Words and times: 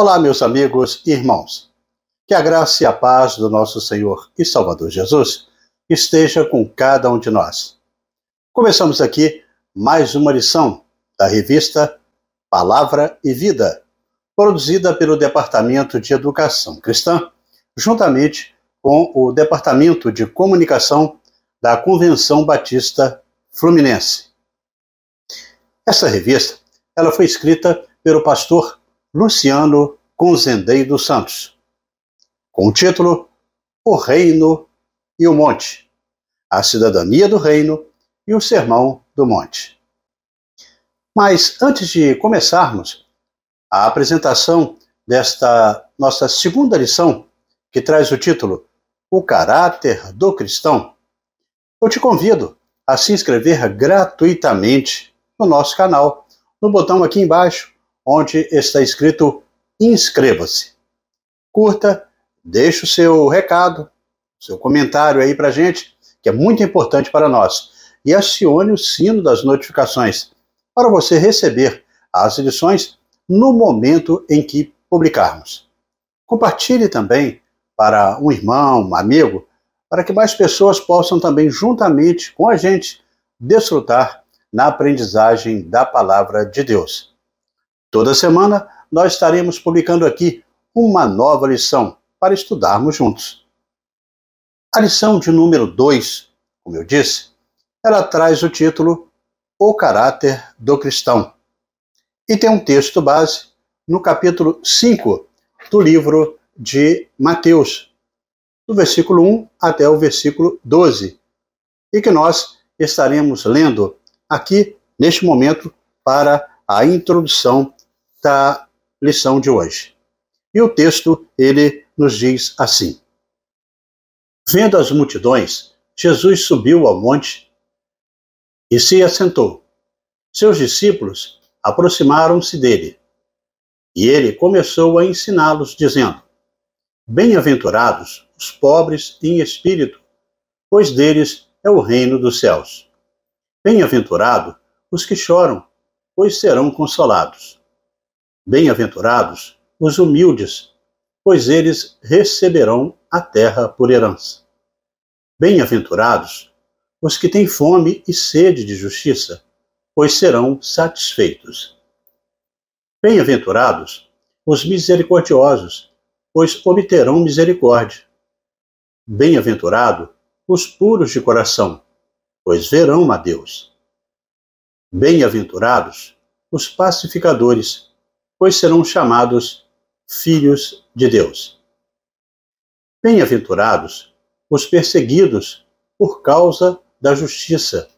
Olá, 0.00 0.16
meus 0.16 0.42
amigos 0.42 1.02
e 1.04 1.10
irmãos. 1.10 1.72
Que 2.24 2.32
a 2.32 2.40
graça 2.40 2.84
e 2.84 2.86
a 2.86 2.92
paz 2.92 3.36
do 3.36 3.50
nosso 3.50 3.80
Senhor 3.80 4.30
e 4.38 4.44
Salvador 4.44 4.90
Jesus 4.90 5.48
esteja 5.90 6.44
com 6.44 6.68
cada 6.68 7.10
um 7.10 7.18
de 7.18 7.30
nós. 7.30 7.76
Começamos 8.52 9.00
aqui 9.00 9.42
mais 9.74 10.14
uma 10.14 10.30
lição 10.30 10.84
da 11.18 11.26
revista 11.26 11.98
Palavra 12.48 13.18
e 13.24 13.34
Vida, 13.34 13.82
produzida 14.36 14.94
pelo 14.94 15.16
Departamento 15.16 15.98
de 15.98 16.14
Educação 16.14 16.80
Cristã, 16.80 17.32
juntamente 17.76 18.54
com 18.80 19.10
o 19.12 19.32
Departamento 19.32 20.12
de 20.12 20.24
Comunicação 20.28 21.18
da 21.60 21.76
Convenção 21.76 22.46
Batista 22.46 23.20
Fluminense. 23.50 24.26
Essa 25.84 26.06
revista, 26.06 26.60
ela 26.96 27.10
foi 27.10 27.24
escrita 27.24 27.84
pelo 28.04 28.22
pastor 28.22 28.78
Luciano 29.14 29.98
Conzendei 30.14 30.84
dos 30.84 31.06
Santos, 31.06 31.58
com 32.52 32.68
o 32.68 32.72
título 32.72 33.30
O 33.82 33.96
Reino 33.96 34.68
e 35.18 35.26
o 35.26 35.32
Monte, 35.32 35.90
a 36.50 36.62
cidadania 36.62 37.26
do 37.26 37.38
reino 37.38 37.86
e 38.26 38.34
o 38.34 38.40
sermão 38.40 39.02
do 39.16 39.24
monte. 39.24 39.80
Mas 41.16 41.56
antes 41.62 41.88
de 41.88 42.16
começarmos 42.16 43.06
a 43.70 43.86
apresentação 43.86 44.76
desta 45.06 45.88
nossa 45.98 46.28
segunda 46.28 46.76
lição, 46.76 47.26
que 47.72 47.80
traz 47.80 48.12
o 48.12 48.18
título 48.18 48.66
O 49.10 49.22
Caráter 49.22 50.12
do 50.12 50.34
Cristão, 50.34 50.94
eu 51.80 51.88
te 51.88 51.98
convido 51.98 52.58
a 52.86 52.98
se 52.98 53.14
inscrever 53.14 53.74
gratuitamente 53.74 55.14
no 55.38 55.46
nosso 55.46 55.74
canal, 55.74 56.28
no 56.60 56.70
botão 56.70 57.02
aqui 57.02 57.20
embaixo, 57.20 57.77
onde 58.08 58.48
está 58.50 58.80
escrito 58.80 59.42
Inscreva-se. 59.78 60.72
Curta, 61.52 62.08
deixe 62.42 62.84
o 62.84 62.88
seu 62.88 63.28
recado, 63.28 63.88
seu 64.40 64.58
comentário 64.58 65.20
aí 65.20 65.34
para 65.34 65.50
gente, 65.50 65.96
que 66.22 66.28
é 66.28 66.32
muito 66.32 66.62
importante 66.62 67.10
para 67.10 67.28
nós. 67.28 67.70
E 68.04 68.14
acione 68.14 68.72
o 68.72 68.78
sino 68.78 69.22
das 69.22 69.44
notificações 69.44 70.32
para 70.74 70.88
você 70.88 71.18
receber 71.18 71.84
as 72.12 72.38
edições 72.38 72.98
no 73.28 73.52
momento 73.52 74.24
em 74.28 74.42
que 74.42 74.72
publicarmos. 74.88 75.68
Compartilhe 76.26 76.88
também 76.88 77.40
para 77.76 78.18
um 78.20 78.32
irmão, 78.32 78.88
um 78.88 78.96
amigo, 78.96 79.46
para 79.88 80.02
que 80.02 80.12
mais 80.12 80.34
pessoas 80.34 80.80
possam 80.80 81.20
também, 81.20 81.50
juntamente 81.50 82.32
com 82.32 82.48
a 82.48 82.56
gente, 82.56 83.00
desfrutar 83.38 84.24
na 84.52 84.66
aprendizagem 84.66 85.68
da 85.68 85.84
palavra 85.84 86.44
de 86.44 86.64
Deus. 86.64 87.17
Toda 87.90 88.14
semana 88.14 88.68
nós 88.92 89.14
estaremos 89.14 89.58
publicando 89.58 90.04
aqui 90.04 90.44
uma 90.74 91.06
nova 91.06 91.46
lição 91.46 91.96
para 92.20 92.34
estudarmos 92.34 92.96
juntos. 92.96 93.46
A 94.74 94.80
lição 94.80 95.18
de 95.18 95.30
número 95.30 95.66
2, 95.66 96.28
como 96.62 96.76
eu 96.76 96.84
disse, 96.84 97.30
ela 97.84 98.02
traz 98.02 98.42
o 98.42 98.50
título 98.50 99.10
O 99.58 99.74
Caráter 99.74 100.54
do 100.58 100.78
Cristão 100.78 101.32
e 102.28 102.36
tem 102.36 102.50
um 102.50 102.62
texto 102.62 103.00
base 103.00 103.46
no 103.86 104.02
capítulo 104.02 104.60
5 104.62 105.26
do 105.70 105.80
livro 105.80 106.38
de 106.54 107.08
Mateus, 107.18 107.90
do 108.66 108.74
versículo 108.74 109.22
1 109.22 109.48
até 109.62 109.88
o 109.88 109.98
versículo 109.98 110.60
12, 110.62 111.18
e 111.90 112.02
que 112.02 112.10
nós 112.10 112.58
estaremos 112.78 113.46
lendo 113.46 113.96
aqui 114.28 114.76
neste 114.98 115.24
momento 115.24 115.72
para 116.04 116.46
a 116.66 116.84
introdução 116.84 117.72
da 118.22 118.68
lição 119.00 119.40
de 119.40 119.50
hoje. 119.50 119.96
E 120.54 120.60
o 120.60 120.68
texto 120.68 121.26
ele 121.36 121.86
nos 121.96 122.16
diz 122.16 122.54
assim: 122.58 123.00
Vendo 124.48 124.76
as 124.76 124.90
multidões, 124.90 125.74
Jesus 125.96 126.44
subiu 126.46 126.86
ao 126.86 127.00
monte 127.00 127.50
e 128.70 128.78
se 128.78 129.02
assentou. 129.02 129.64
Seus 130.32 130.58
discípulos 130.58 131.40
aproximaram-se 131.62 132.58
dele. 132.58 132.98
E 133.94 134.06
ele 134.06 134.32
começou 134.32 134.98
a 134.98 135.04
ensiná-los, 135.04 135.74
dizendo: 135.74 136.22
Bem-aventurados 137.06 138.28
os 138.36 138.50
pobres 138.50 139.18
em 139.22 139.40
espírito, 139.40 140.00
pois 140.70 140.92
deles 140.92 141.48
é 141.64 141.70
o 141.70 141.80
reino 141.80 142.18
dos 142.18 142.38
céus. 142.38 142.88
Bem-aventurado 143.64 144.56
os 144.90 145.04
que 145.04 145.16
choram, 145.16 145.66
pois 146.14 146.38
serão 146.40 146.70
consolados. 146.70 147.57
Bem-aventurados 148.50 149.58
os 149.78 149.98
humildes, 149.98 150.70
pois 151.22 151.50
eles 151.50 151.98
receberão 152.02 152.98
a 153.10 153.20
terra 153.20 153.68
por 153.68 153.90
herança. 153.90 154.40
Bem-aventurados 155.38 156.50
os 156.98 157.18
que 157.18 157.28
têm 157.28 157.46
fome 157.46 158.02
e 158.08 158.14
sede 158.14 158.64
de 158.64 158.74
justiça, 158.74 159.44
pois 159.94 160.14
serão 160.14 160.62
satisfeitos. 160.62 161.76
Bem-aventurados 163.02 164.10
os 164.46 164.64
misericordiosos, 164.64 165.92
pois 166.32 166.64
obterão 166.64 167.20
misericórdia. 167.20 168.02
Bem-aventurado 169.06 170.08
os 170.48 170.66
puros 170.66 171.10
de 171.10 171.20
coração, 171.20 171.82
pois 172.42 172.70
verão 172.70 173.12
a 173.12 173.18
Deus. 173.18 173.76
Bem-aventurados 174.90 176.16
os 176.50 176.66
pacificadores, 176.66 177.87
pois 178.38 178.56
serão 178.56 178.84
chamados 178.84 179.66
filhos 180.08 180.86
de 180.94 181.08
Deus. 181.08 181.60
Bem-aventurados 183.02 184.14
os 184.50 184.64
perseguidos 184.64 185.66
por 185.98 186.22
causa 186.22 186.80
da 187.00 187.14
justiça, 187.14 187.88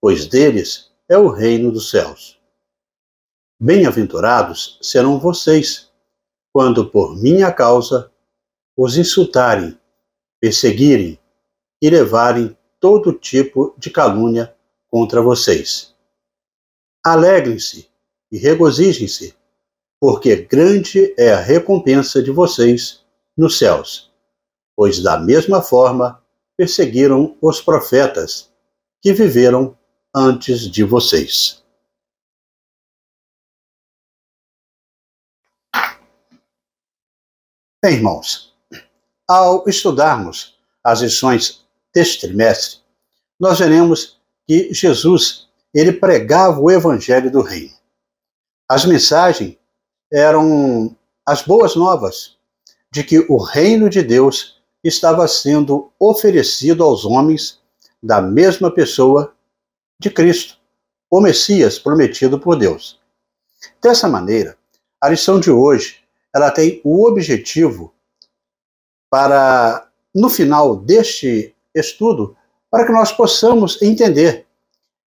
pois 0.00 0.26
deles 0.26 0.90
é 1.08 1.16
o 1.16 1.28
reino 1.28 1.70
dos 1.70 1.90
céus. 1.90 2.40
Bem-aventurados 3.60 4.78
serão 4.82 5.20
vocês, 5.20 5.90
quando 6.52 6.90
por 6.90 7.16
minha 7.16 7.52
causa 7.52 8.10
os 8.76 8.96
insultarem, 8.96 9.78
perseguirem 10.40 11.18
e 11.80 11.88
levarem 11.90 12.56
todo 12.80 13.12
tipo 13.12 13.74
de 13.78 13.90
calúnia 13.90 14.54
contra 14.90 15.22
vocês. 15.22 15.94
Alegrem-se 17.04 17.88
e 18.30 18.38
regozijem-se, 18.38 19.36
porque 20.02 20.34
grande 20.34 21.14
é 21.16 21.32
a 21.32 21.40
recompensa 21.40 22.20
de 22.20 22.32
vocês 22.32 23.04
nos 23.36 23.56
céus, 23.56 24.12
pois 24.74 25.00
da 25.00 25.16
mesma 25.16 25.62
forma 25.62 26.20
perseguiram 26.56 27.38
os 27.40 27.60
profetas 27.60 28.52
que 29.00 29.12
viveram 29.12 29.78
antes 30.12 30.68
de 30.68 30.82
vocês. 30.82 31.62
Bem, 37.80 37.94
irmãos, 37.94 38.52
ao 39.28 39.68
estudarmos 39.68 40.58
as 40.82 41.00
lições 41.00 41.64
deste 41.94 42.26
trimestre, 42.26 42.80
nós 43.38 43.60
veremos 43.60 44.20
que 44.48 44.74
Jesus 44.74 45.48
ele 45.72 45.92
pregava 45.92 46.58
o 46.58 46.72
evangelho 46.72 47.30
do 47.30 47.40
reino. 47.40 47.76
As 48.68 48.84
mensagens 48.84 49.61
eram 50.12 50.94
as 51.24 51.42
boas 51.42 51.74
novas 51.74 52.36
de 52.90 53.02
que 53.02 53.24
o 53.28 53.38
reino 53.38 53.88
de 53.88 54.02
Deus 54.02 54.60
estava 54.84 55.26
sendo 55.26 55.90
oferecido 55.98 56.84
aos 56.84 57.04
homens 57.04 57.60
da 58.02 58.20
mesma 58.20 58.70
pessoa 58.70 59.34
de 59.98 60.10
Cristo, 60.10 60.58
o 61.10 61.20
Messias 61.20 61.78
prometido 61.78 62.38
por 62.38 62.58
Deus. 62.58 63.00
Dessa 63.80 64.08
maneira, 64.08 64.58
a 65.00 65.08
lição 65.08 65.38
de 65.38 65.50
hoje, 65.50 66.00
ela 66.34 66.50
tem 66.50 66.80
o 66.84 67.06
objetivo 67.06 67.94
para 69.08 69.88
no 70.14 70.28
final 70.28 70.76
deste 70.76 71.54
estudo 71.74 72.36
para 72.70 72.84
que 72.86 72.92
nós 72.92 73.12
possamos 73.12 73.80
entender 73.80 74.46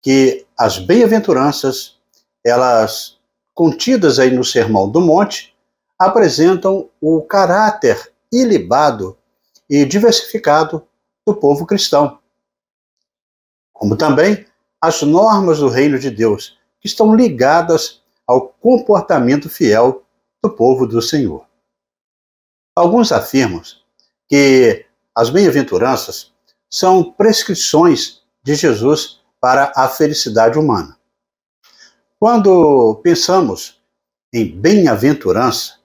que 0.02 0.46
as 0.58 0.80
bem-aventuranças, 0.80 1.98
elas 2.44 3.19
contidas 3.60 4.20
aí 4.20 4.32
no 4.32 4.42
Sermão 4.42 4.90
do 4.90 5.02
Monte, 5.02 5.54
apresentam 6.00 6.90
o 7.02 7.22
caráter 7.22 8.10
ilibado 8.32 9.18
e 9.70 9.84
diversificado 9.84 10.88
do 11.28 11.36
povo 11.36 11.66
cristão, 11.66 12.20
como 13.74 13.98
também 13.98 14.46
as 14.80 15.02
normas 15.02 15.60
do 15.60 15.68
reino 15.68 16.00
de 16.00 16.10
Deus, 16.10 16.58
que 16.80 16.88
estão 16.88 17.14
ligadas 17.14 18.02
ao 18.26 18.48
comportamento 18.48 19.50
fiel 19.50 20.06
do 20.42 20.50
povo 20.50 20.88
do 20.88 21.02
Senhor. 21.02 21.46
Alguns 22.74 23.12
afirmam 23.12 23.62
que 24.30 24.86
as 25.14 25.30
bem-aventuranças 25.30 26.32
são 26.70 27.12
prescrições 27.12 28.22
de 28.42 28.56
Jesus 28.56 29.20
para 29.38 29.74
a 29.76 29.90
felicidade 29.90 30.58
humana. 30.58 30.98
Quando 32.20 33.00
pensamos 33.02 33.82
em 34.34 34.46
bem-aventurança, 34.46 35.76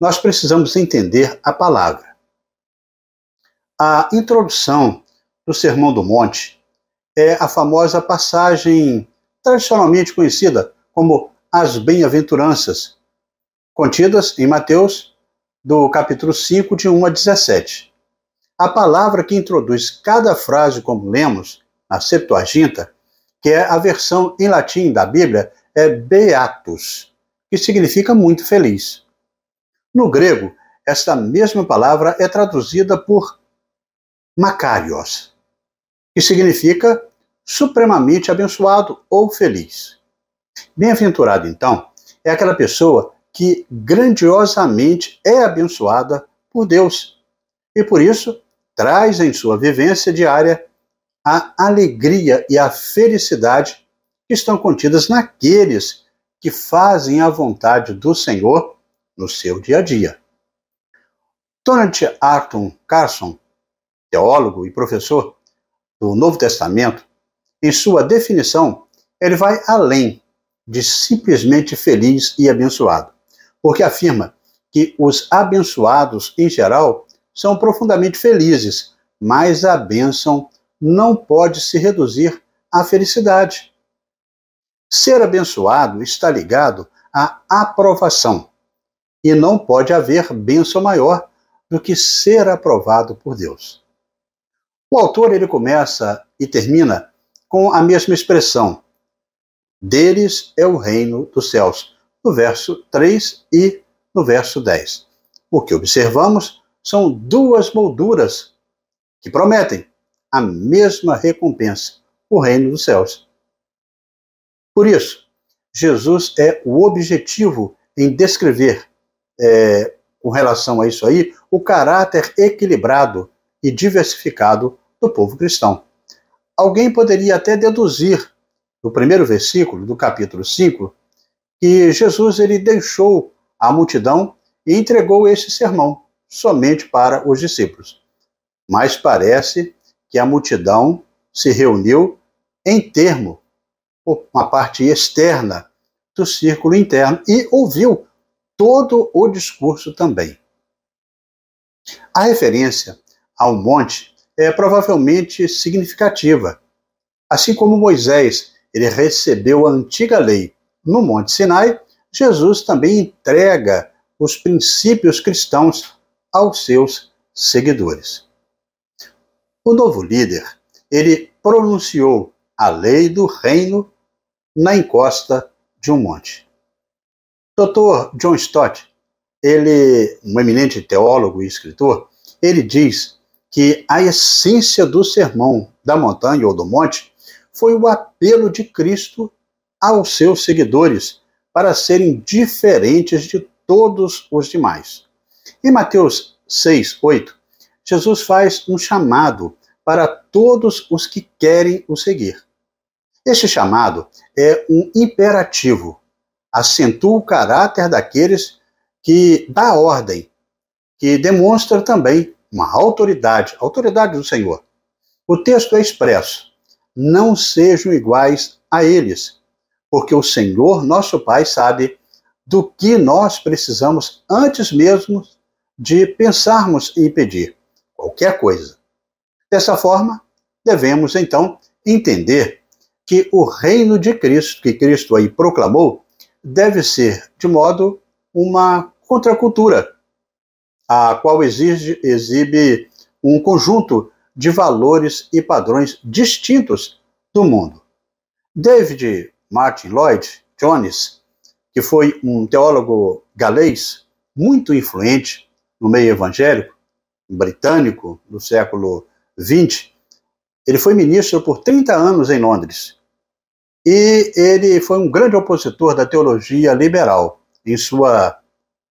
nós 0.00 0.16
precisamos 0.16 0.74
entender 0.74 1.38
a 1.42 1.52
palavra. 1.52 2.16
A 3.78 4.08
introdução 4.10 5.04
do 5.46 5.52
Sermão 5.52 5.92
do 5.92 6.02
Monte 6.02 6.58
é 7.14 7.34
a 7.34 7.46
famosa 7.46 8.00
passagem 8.00 9.06
tradicionalmente 9.44 10.14
conhecida 10.14 10.72
como 10.94 11.30
as 11.52 11.76
bem-aventuranças, 11.76 12.96
contidas 13.74 14.38
em 14.38 14.46
Mateus, 14.46 15.14
do 15.62 15.90
capítulo 15.90 16.32
5, 16.32 16.74
de 16.74 16.88
1 16.88 17.04
a 17.04 17.10
17. 17.10 17.92
A 18.58 18.70
palavra 18.70 19.22
que 19.22 19.36
introduz 19.36 19.90
cada 19.90 20.34
frase, 20.34 20.80
como 20.80 21.10
lemos 21.10 21.62
na 21.90 22.00
Septuaginta, 22.00 22.90
que 23.42 23.50
é 23.50 23.62
a 23.66 23.76
versão 23.76 24.34
em 24.40 24.48
latim 24.48 24.90
da 24.90 25.04
Bíblia, 25.04 25.52
é 25.76 25.90
beatus, 25.90 27.14
que 27.50 27.58
significa 27.58 28.14
muito 28.14 28.46
feliz. 28.46 29.04
No 29.94 30.10
grego, 30.10 30.54
esta 30.86 31.14
mesma 31.14 31.66
palavra 31.66 32.16
é 32.18 32.26
traduzida 32.28 32.96
por 32.96 33.38
Makarios, 34.38 35.34
que 36.14 36.22
significa 36.22 37.02
supremamente 37.44 38.30
abençoado 38.30 39.00
ou 39.08 39.30
feliz. 39.30 39.98
Bem-aventurado, 40.76 41.46
então, 41.46 41.90
é 42.24 42.30
aquela 42.30 42.54
pessoa 42.54 43.14
que 43.32 43.66
grandiosamente 43.70 45.20
é 45.24 45.44
abençoada 45.44 46.26
por 46.50 46.66
Deus 46.66 47.18
e 47.74 47.84
por 47.84 48.00
isso 48.00 48.42
traz 48.74 49.20
em 49.20 49.32
sua 49.32 49.58
vivência 49.58 50.12
diária 50.12 50.64
a 51.24 51.54
alegria 51.58 52.46
e 52.48 52.58
a 52.58 52.70
felicidade 52.70 53.85
que 54.26 54.34
estão 54.34 54.58
contidas 54.58 55.08
naqueles 55.08 56.04
que 56.40 56.50
fazem 56.50 57.20
a 57.20 57.30
vontade 57.30 57.94
do 57.94 58.14
Senhor 58.14 58.76
no 59.16 59.28
seu 59.28 59.60
dia 59.60 59.78
a 59.78 59.82
dia. 59.82 60.18
Donald 61.64 62.16
Arthur 62.20 62.72
Carson, 62.86 63.38
teólogo 64.10 64.66
e 64.66 64.70
professor 64.70 65.36
do 66.00 66.14
Novo 66.14 66.38
Testamento, 66.38 67.04
em 67.62 67.72
sua 67.72 68.02
definição, 68.02 68.86
ele 69.20 69.34
vai 69.34 69.60
além 69.66 70.22
de 70.66 70.82
simplesmente 70.82 71.74
feliz 71.74 72.34
e 72.38 72.48
abençoado, 72.48 73.12
porque 73.62 73.82
afirma 73.82 74.34
que 74.70 74.94
os 74.98 75.26
abençoados, 75.30 76.34
em 76.36 76.50
geral, 76.50 77.06
são 77.34 77.56
profundamente 77.58 78.18
felizes, 78.18 78.94
mas 79.20 79.64
a 79.64 79.76
bênção 79.76 80.50
não 80.80 81.16
pode 81.16 81.60
se 81.60 81.78
reduzir 81.78 82.42
à 82.72 82.84
felicidade. 82.84 83.72
Ser 84.96 85.20
abençoado 85.20 86.02
está 86.02 86.30
ligado 86.30 86.88
à 87.12 87.42
aprovação, 87.50 88.48
e 89.22 89.34
não 89.34 89.58
pode 89.58 89.92
haver 89.92 90.32
bênção 90.32 90.80
maior 90.80 91.28
do 91.70 91.78
que 91.78 91.94
ser 91.94 92.48
aprovado 92.48 93.14
por 93.14 93.36
Deus. 93.36 93.84
O 94.90 94.98
autor 94.98 95.34
ele 95.34 95.46
começa 95.46 96.24
e 96.40 96.46
termina 96.46 97.12
com 97.46 97.74
a 97.74 97.82
mesma 97.82 98.14
expressão: 98.14 98.82
deles 99.82 100.54
é 100.56 100.66
o 100.66 100.78
reino 100.78 101.26
dos 101.26 101.50
céus, 101.50 101.94
no 102.24 102.32
verso 102.32 102.82
3 102.90 103.44
e 103.52 103.82
no 104.14 104.24
verso 104.24 104.62
10. 104.62 105.06
O 105.50 105.60
que 105.60 105.74
observamos 105.74 106.62
são 106.82 107.12
duas 107.12 107.70
molduras 107.74 108.54
que 109.20 109.30
prometem 109.30 109.86
a 110.32 110.40
mesma 110.40 111.16
recompensa, 111.16 111.96
o 112.30 112.40
reino 112.40 112.70
dos 112.70 112.82
céus. 112.82 113.25
Por 114.76 114.86
isso, 114.86 115.24
Jesus 115.74 116.34
é 116.38 116.60
o 116.62 116.86
objetivo 116.86 117.74
em 117.96 118.14
descrever 118.14 118.84
é, 119.40 119.94
com 120.20 120.28
relação 120.28 120.82
a 120.82 120.86
isso 120.86 121.06
aí, 121.06 121.32
o 121.50 121.58
caráter 121.58 122.34
equilibrado 122.36 123.30
e 123.62 123.70
diversificado 123.70 124.78
do 125.00 125.08
povo 125.08 125.34
cristão. 125.34 125.82
Alguém 126.54 126.92
poderia 126.92 127.36
até 127.36 127.56
deduzir 127.56 128.30
do 128.82 128.90
primeiro 128.90 129.24
versículo 129.24 129.86
do 129.86 129.96
capítulo 129.96 130.44
5 130.44 130.94
que 131.58 131.90
Jesus 131.90 132.38
ele 132.38 132.58
deixou 132.58 133.32
a 133.58 133.72
multidão 133.72 134.34
e 134.66 134.76
entregou 134.76 135.26
este 135.26 135.50
sermão 135.50 136.02
somente 136.28 136.86
para 136.86 137.26
os 137.26 137.40
discípulos. 137.40 138.02
Mas 138.68 138.94
parece 138.94 139.74
que 140.10 140.18
a 140.18 140.26
multidão 140.26 141.02
se 141.32 141.50
reuniu 141.50 142.18
em 142.66 142.90
termo, 142.90 143.40
uma 144.06 144.48
parte 144.48 144.84
externa 144.84 145.68
do 146.14 146.24
círculo 146.24 146.74
interno, 146.74 147.20
e 147.26 147.48
ouviu 147.50 148.06
todo 148.56 149.10
o 149.12 149.28
discurso 149.28 149.92
também. 149.94 150.38
A 152.14 152.22
referência 152.22 152.98
ao 153.36 153.54
monte 153.54 154.14
é 154.38 154.50
provavelmente 154.50 155.48
significativa. 155.48 156.60
Assim 157.28 157.54
como 157.54 157.76
Moisés 157.76 158.54
ele 158.72 158.88
recebeu 158.88 159.66
a 159.66 159.70
antiga 159.70 160.18
lei 160.18 160.54
no 160.84 161.02
Monte 161.02 161.32
Sinai, 161.32 161.80
Jesus 162.12 162.62
também 162.62 162.98
entrega 163.00 163.90
os 164.18 164.36
princípios 164.36 165.20
cristãos 165.20 165.98
aos 166.32 166.64
seus 166.64 167.12
seguidores. 167.34 168.24
O 169.64 169.74
novo 169.74 170.02
líder, 170.02 170.44
ele 170.90 171.30
pronunciou 171.42 172.32
a 172.56 172.68
lei 172.68 173.08
do 173.08 173.26
reino 173.26 173.92
na 174.56 174.74
encosta 174.74 175.50
de 175.80 175.92
um 175.92 175.98
monte. 175.98 176.48
Dr. 177.58 178.16
John 178.16 178.34
Stott, 178.34 178.88
ele, 179.42 180.18
um 180.24 180.40
eminente 180.40 180.80
teólogo 180.80 181.42
e 181.42 181.46
escritor, 181.46 182.08
ele 182.40 182.62
diz 182.62 183.18
que 183.50 183.84
a 183.88 184.02
essência 184.02 184.86
do 184.86 185.04
sermão 185.04 185.72
da 185.84 185.96
montanha 185.96 186.46
ou 186.46 186.54
do 186.54 186.64
monte 186.64 187.12
foi 187.52 187.74
o 187.74 187.86
apelo 187.86 188.50
de 188.50 188.64
Cristo 188.64 189.32
aos 189.80 190.16
seus 190.16 190.44
seguidores 190.44 191.20
para 191.52 191.74
serem 191.74 192.20
diferentes 192.20 193.24
de 193.24 193.48
todos 193.66 194.26
os 194.30 194.48
demais. 194.48 195.04
Em 195.62 195.70
Mateus 195.70 196.38
6, 196.48 196.98
8, 197.02 197.36
Jesus 197.84 198.22
faz 198.22 198.68
um 198.68 198.76
chamado 198.76 199.56
para 199.84 200.06
todos 200.06 200.86
os 200.90 201.06
que 201.06 201.28
querem 201.38 201.84
o 201.88 201.96
seguir. 201.96 202.45
Este 203.26 203.48
chamado 203.48 204.06
é 204.38 204.64
um 204.70 204.88
imperativo 204.94 206.00
acentua 206.52 207.16
o 207.16 207.22
caráter 207.22 207.88
daqueles 207.88 208.60
que 209.02 209.46
dá 209.50 209.74
ordem, 209.74 210.30
que 210.96 211.18
demonstra 211.18 211.82
também 211.82 212.34
uma 212.52 212.72
autoridade, 212.72 213.56
autoridade 213.58 214.16
do 214.16 214.24
Senhor. 214.24 214.62
O 215.26 215.36
texto 215.38 215.76
é 215.76 215.80
expresso: 215.80 216.52
não 216.94 217.34
sejam 217.34 217.92
iguais 217.92 218.60
a 218.70 218.84
eles, 218.84 219.40
porque 219.90 220.14
o 220.14 220.22
Senhor, 220.22 220.84
nosso 220.84 221.18
Pai, 221.18 221.44
sabe 221.44 221.98
do 222.46 222.62
que 222.62 222.96
nós 222.96 223.40
precisamos 223.40 224.24
antes 224.30 224.70
mesmo 224.70 225.22
de 225.76 226.06
pensarmos 226.06 226.94
em 226.96 227.10
pedir 227.10 227.56
qualquer 227.92 228.38
coisa. 228.38 228.78
Dessa 229.50 229.76
forma, 229.76 230.22
devemos 230.64 231.16
então 231.16 231.58
entender 231.84 232.62
que 233.06 233.28
o 233.32 233.44
reino 233.44 233.98
de 233.98 234.12
Cristo, 234.12 234.60
que 234.60 234.74
Cristo 234.74 235.14
aí 235.14 235.28
proclamou, 235.28 236.04
deve 236.42 236.82
ser, 236.82 237.30
de 237.38 237.46
modo, 237.46 238.00
uma 238.34 238.92
contracultura, 239.06 239.94
a 240.88 241.14
qual 241.14 241.42
exige, 241.42 242.00
exibe 242.02 242.90
um 243.22 243.40
conjunto 243.40 244.10
de 244.34 244.50
valores 244.50 245.28
e 245.32 245.40
padrões 245.40 245.98
distintos 246.04 247.00
do 247.32 247.44
mundo. 247.44 247.80
David 248.54 249.32
Martin 249.50 249.88
Lloyd 249.88 250.44
Jones, 250.60 251.22
que 251.72 251.80
foi 251.80 252.20
um 252.22 252.46
teólogo 252.46 253.24
galês 253.34 254.06
muito 254.34 254.74
influente 254.74 255.48
no 255.80 255.88
meio 255.88 256.10
evangélico, 256.10 256.74
britânico 257.28 258.20
do 258.28 258.40
século 258.40 259.06
XX, 259.38 259.90
ele 260.66 260.78
foi 260.78 260.94
ministro 260.94 261.40
por 261.42 261.62
30 261.62 261.94
anos 261.94 262.30
em 262.30 262.38
Londres 262.38 262.96
e 263.86 264.32
ele 264.34 264.80
foi 264.80 264.98
um 264.98 265.08
grande 265.08 265.36
opositor 265.36 265.94
da 265.94 266.04
teologia 266.04 266.74
liberal, 266.74 267.40
em 267.64 267.76
sua 267.76 268.36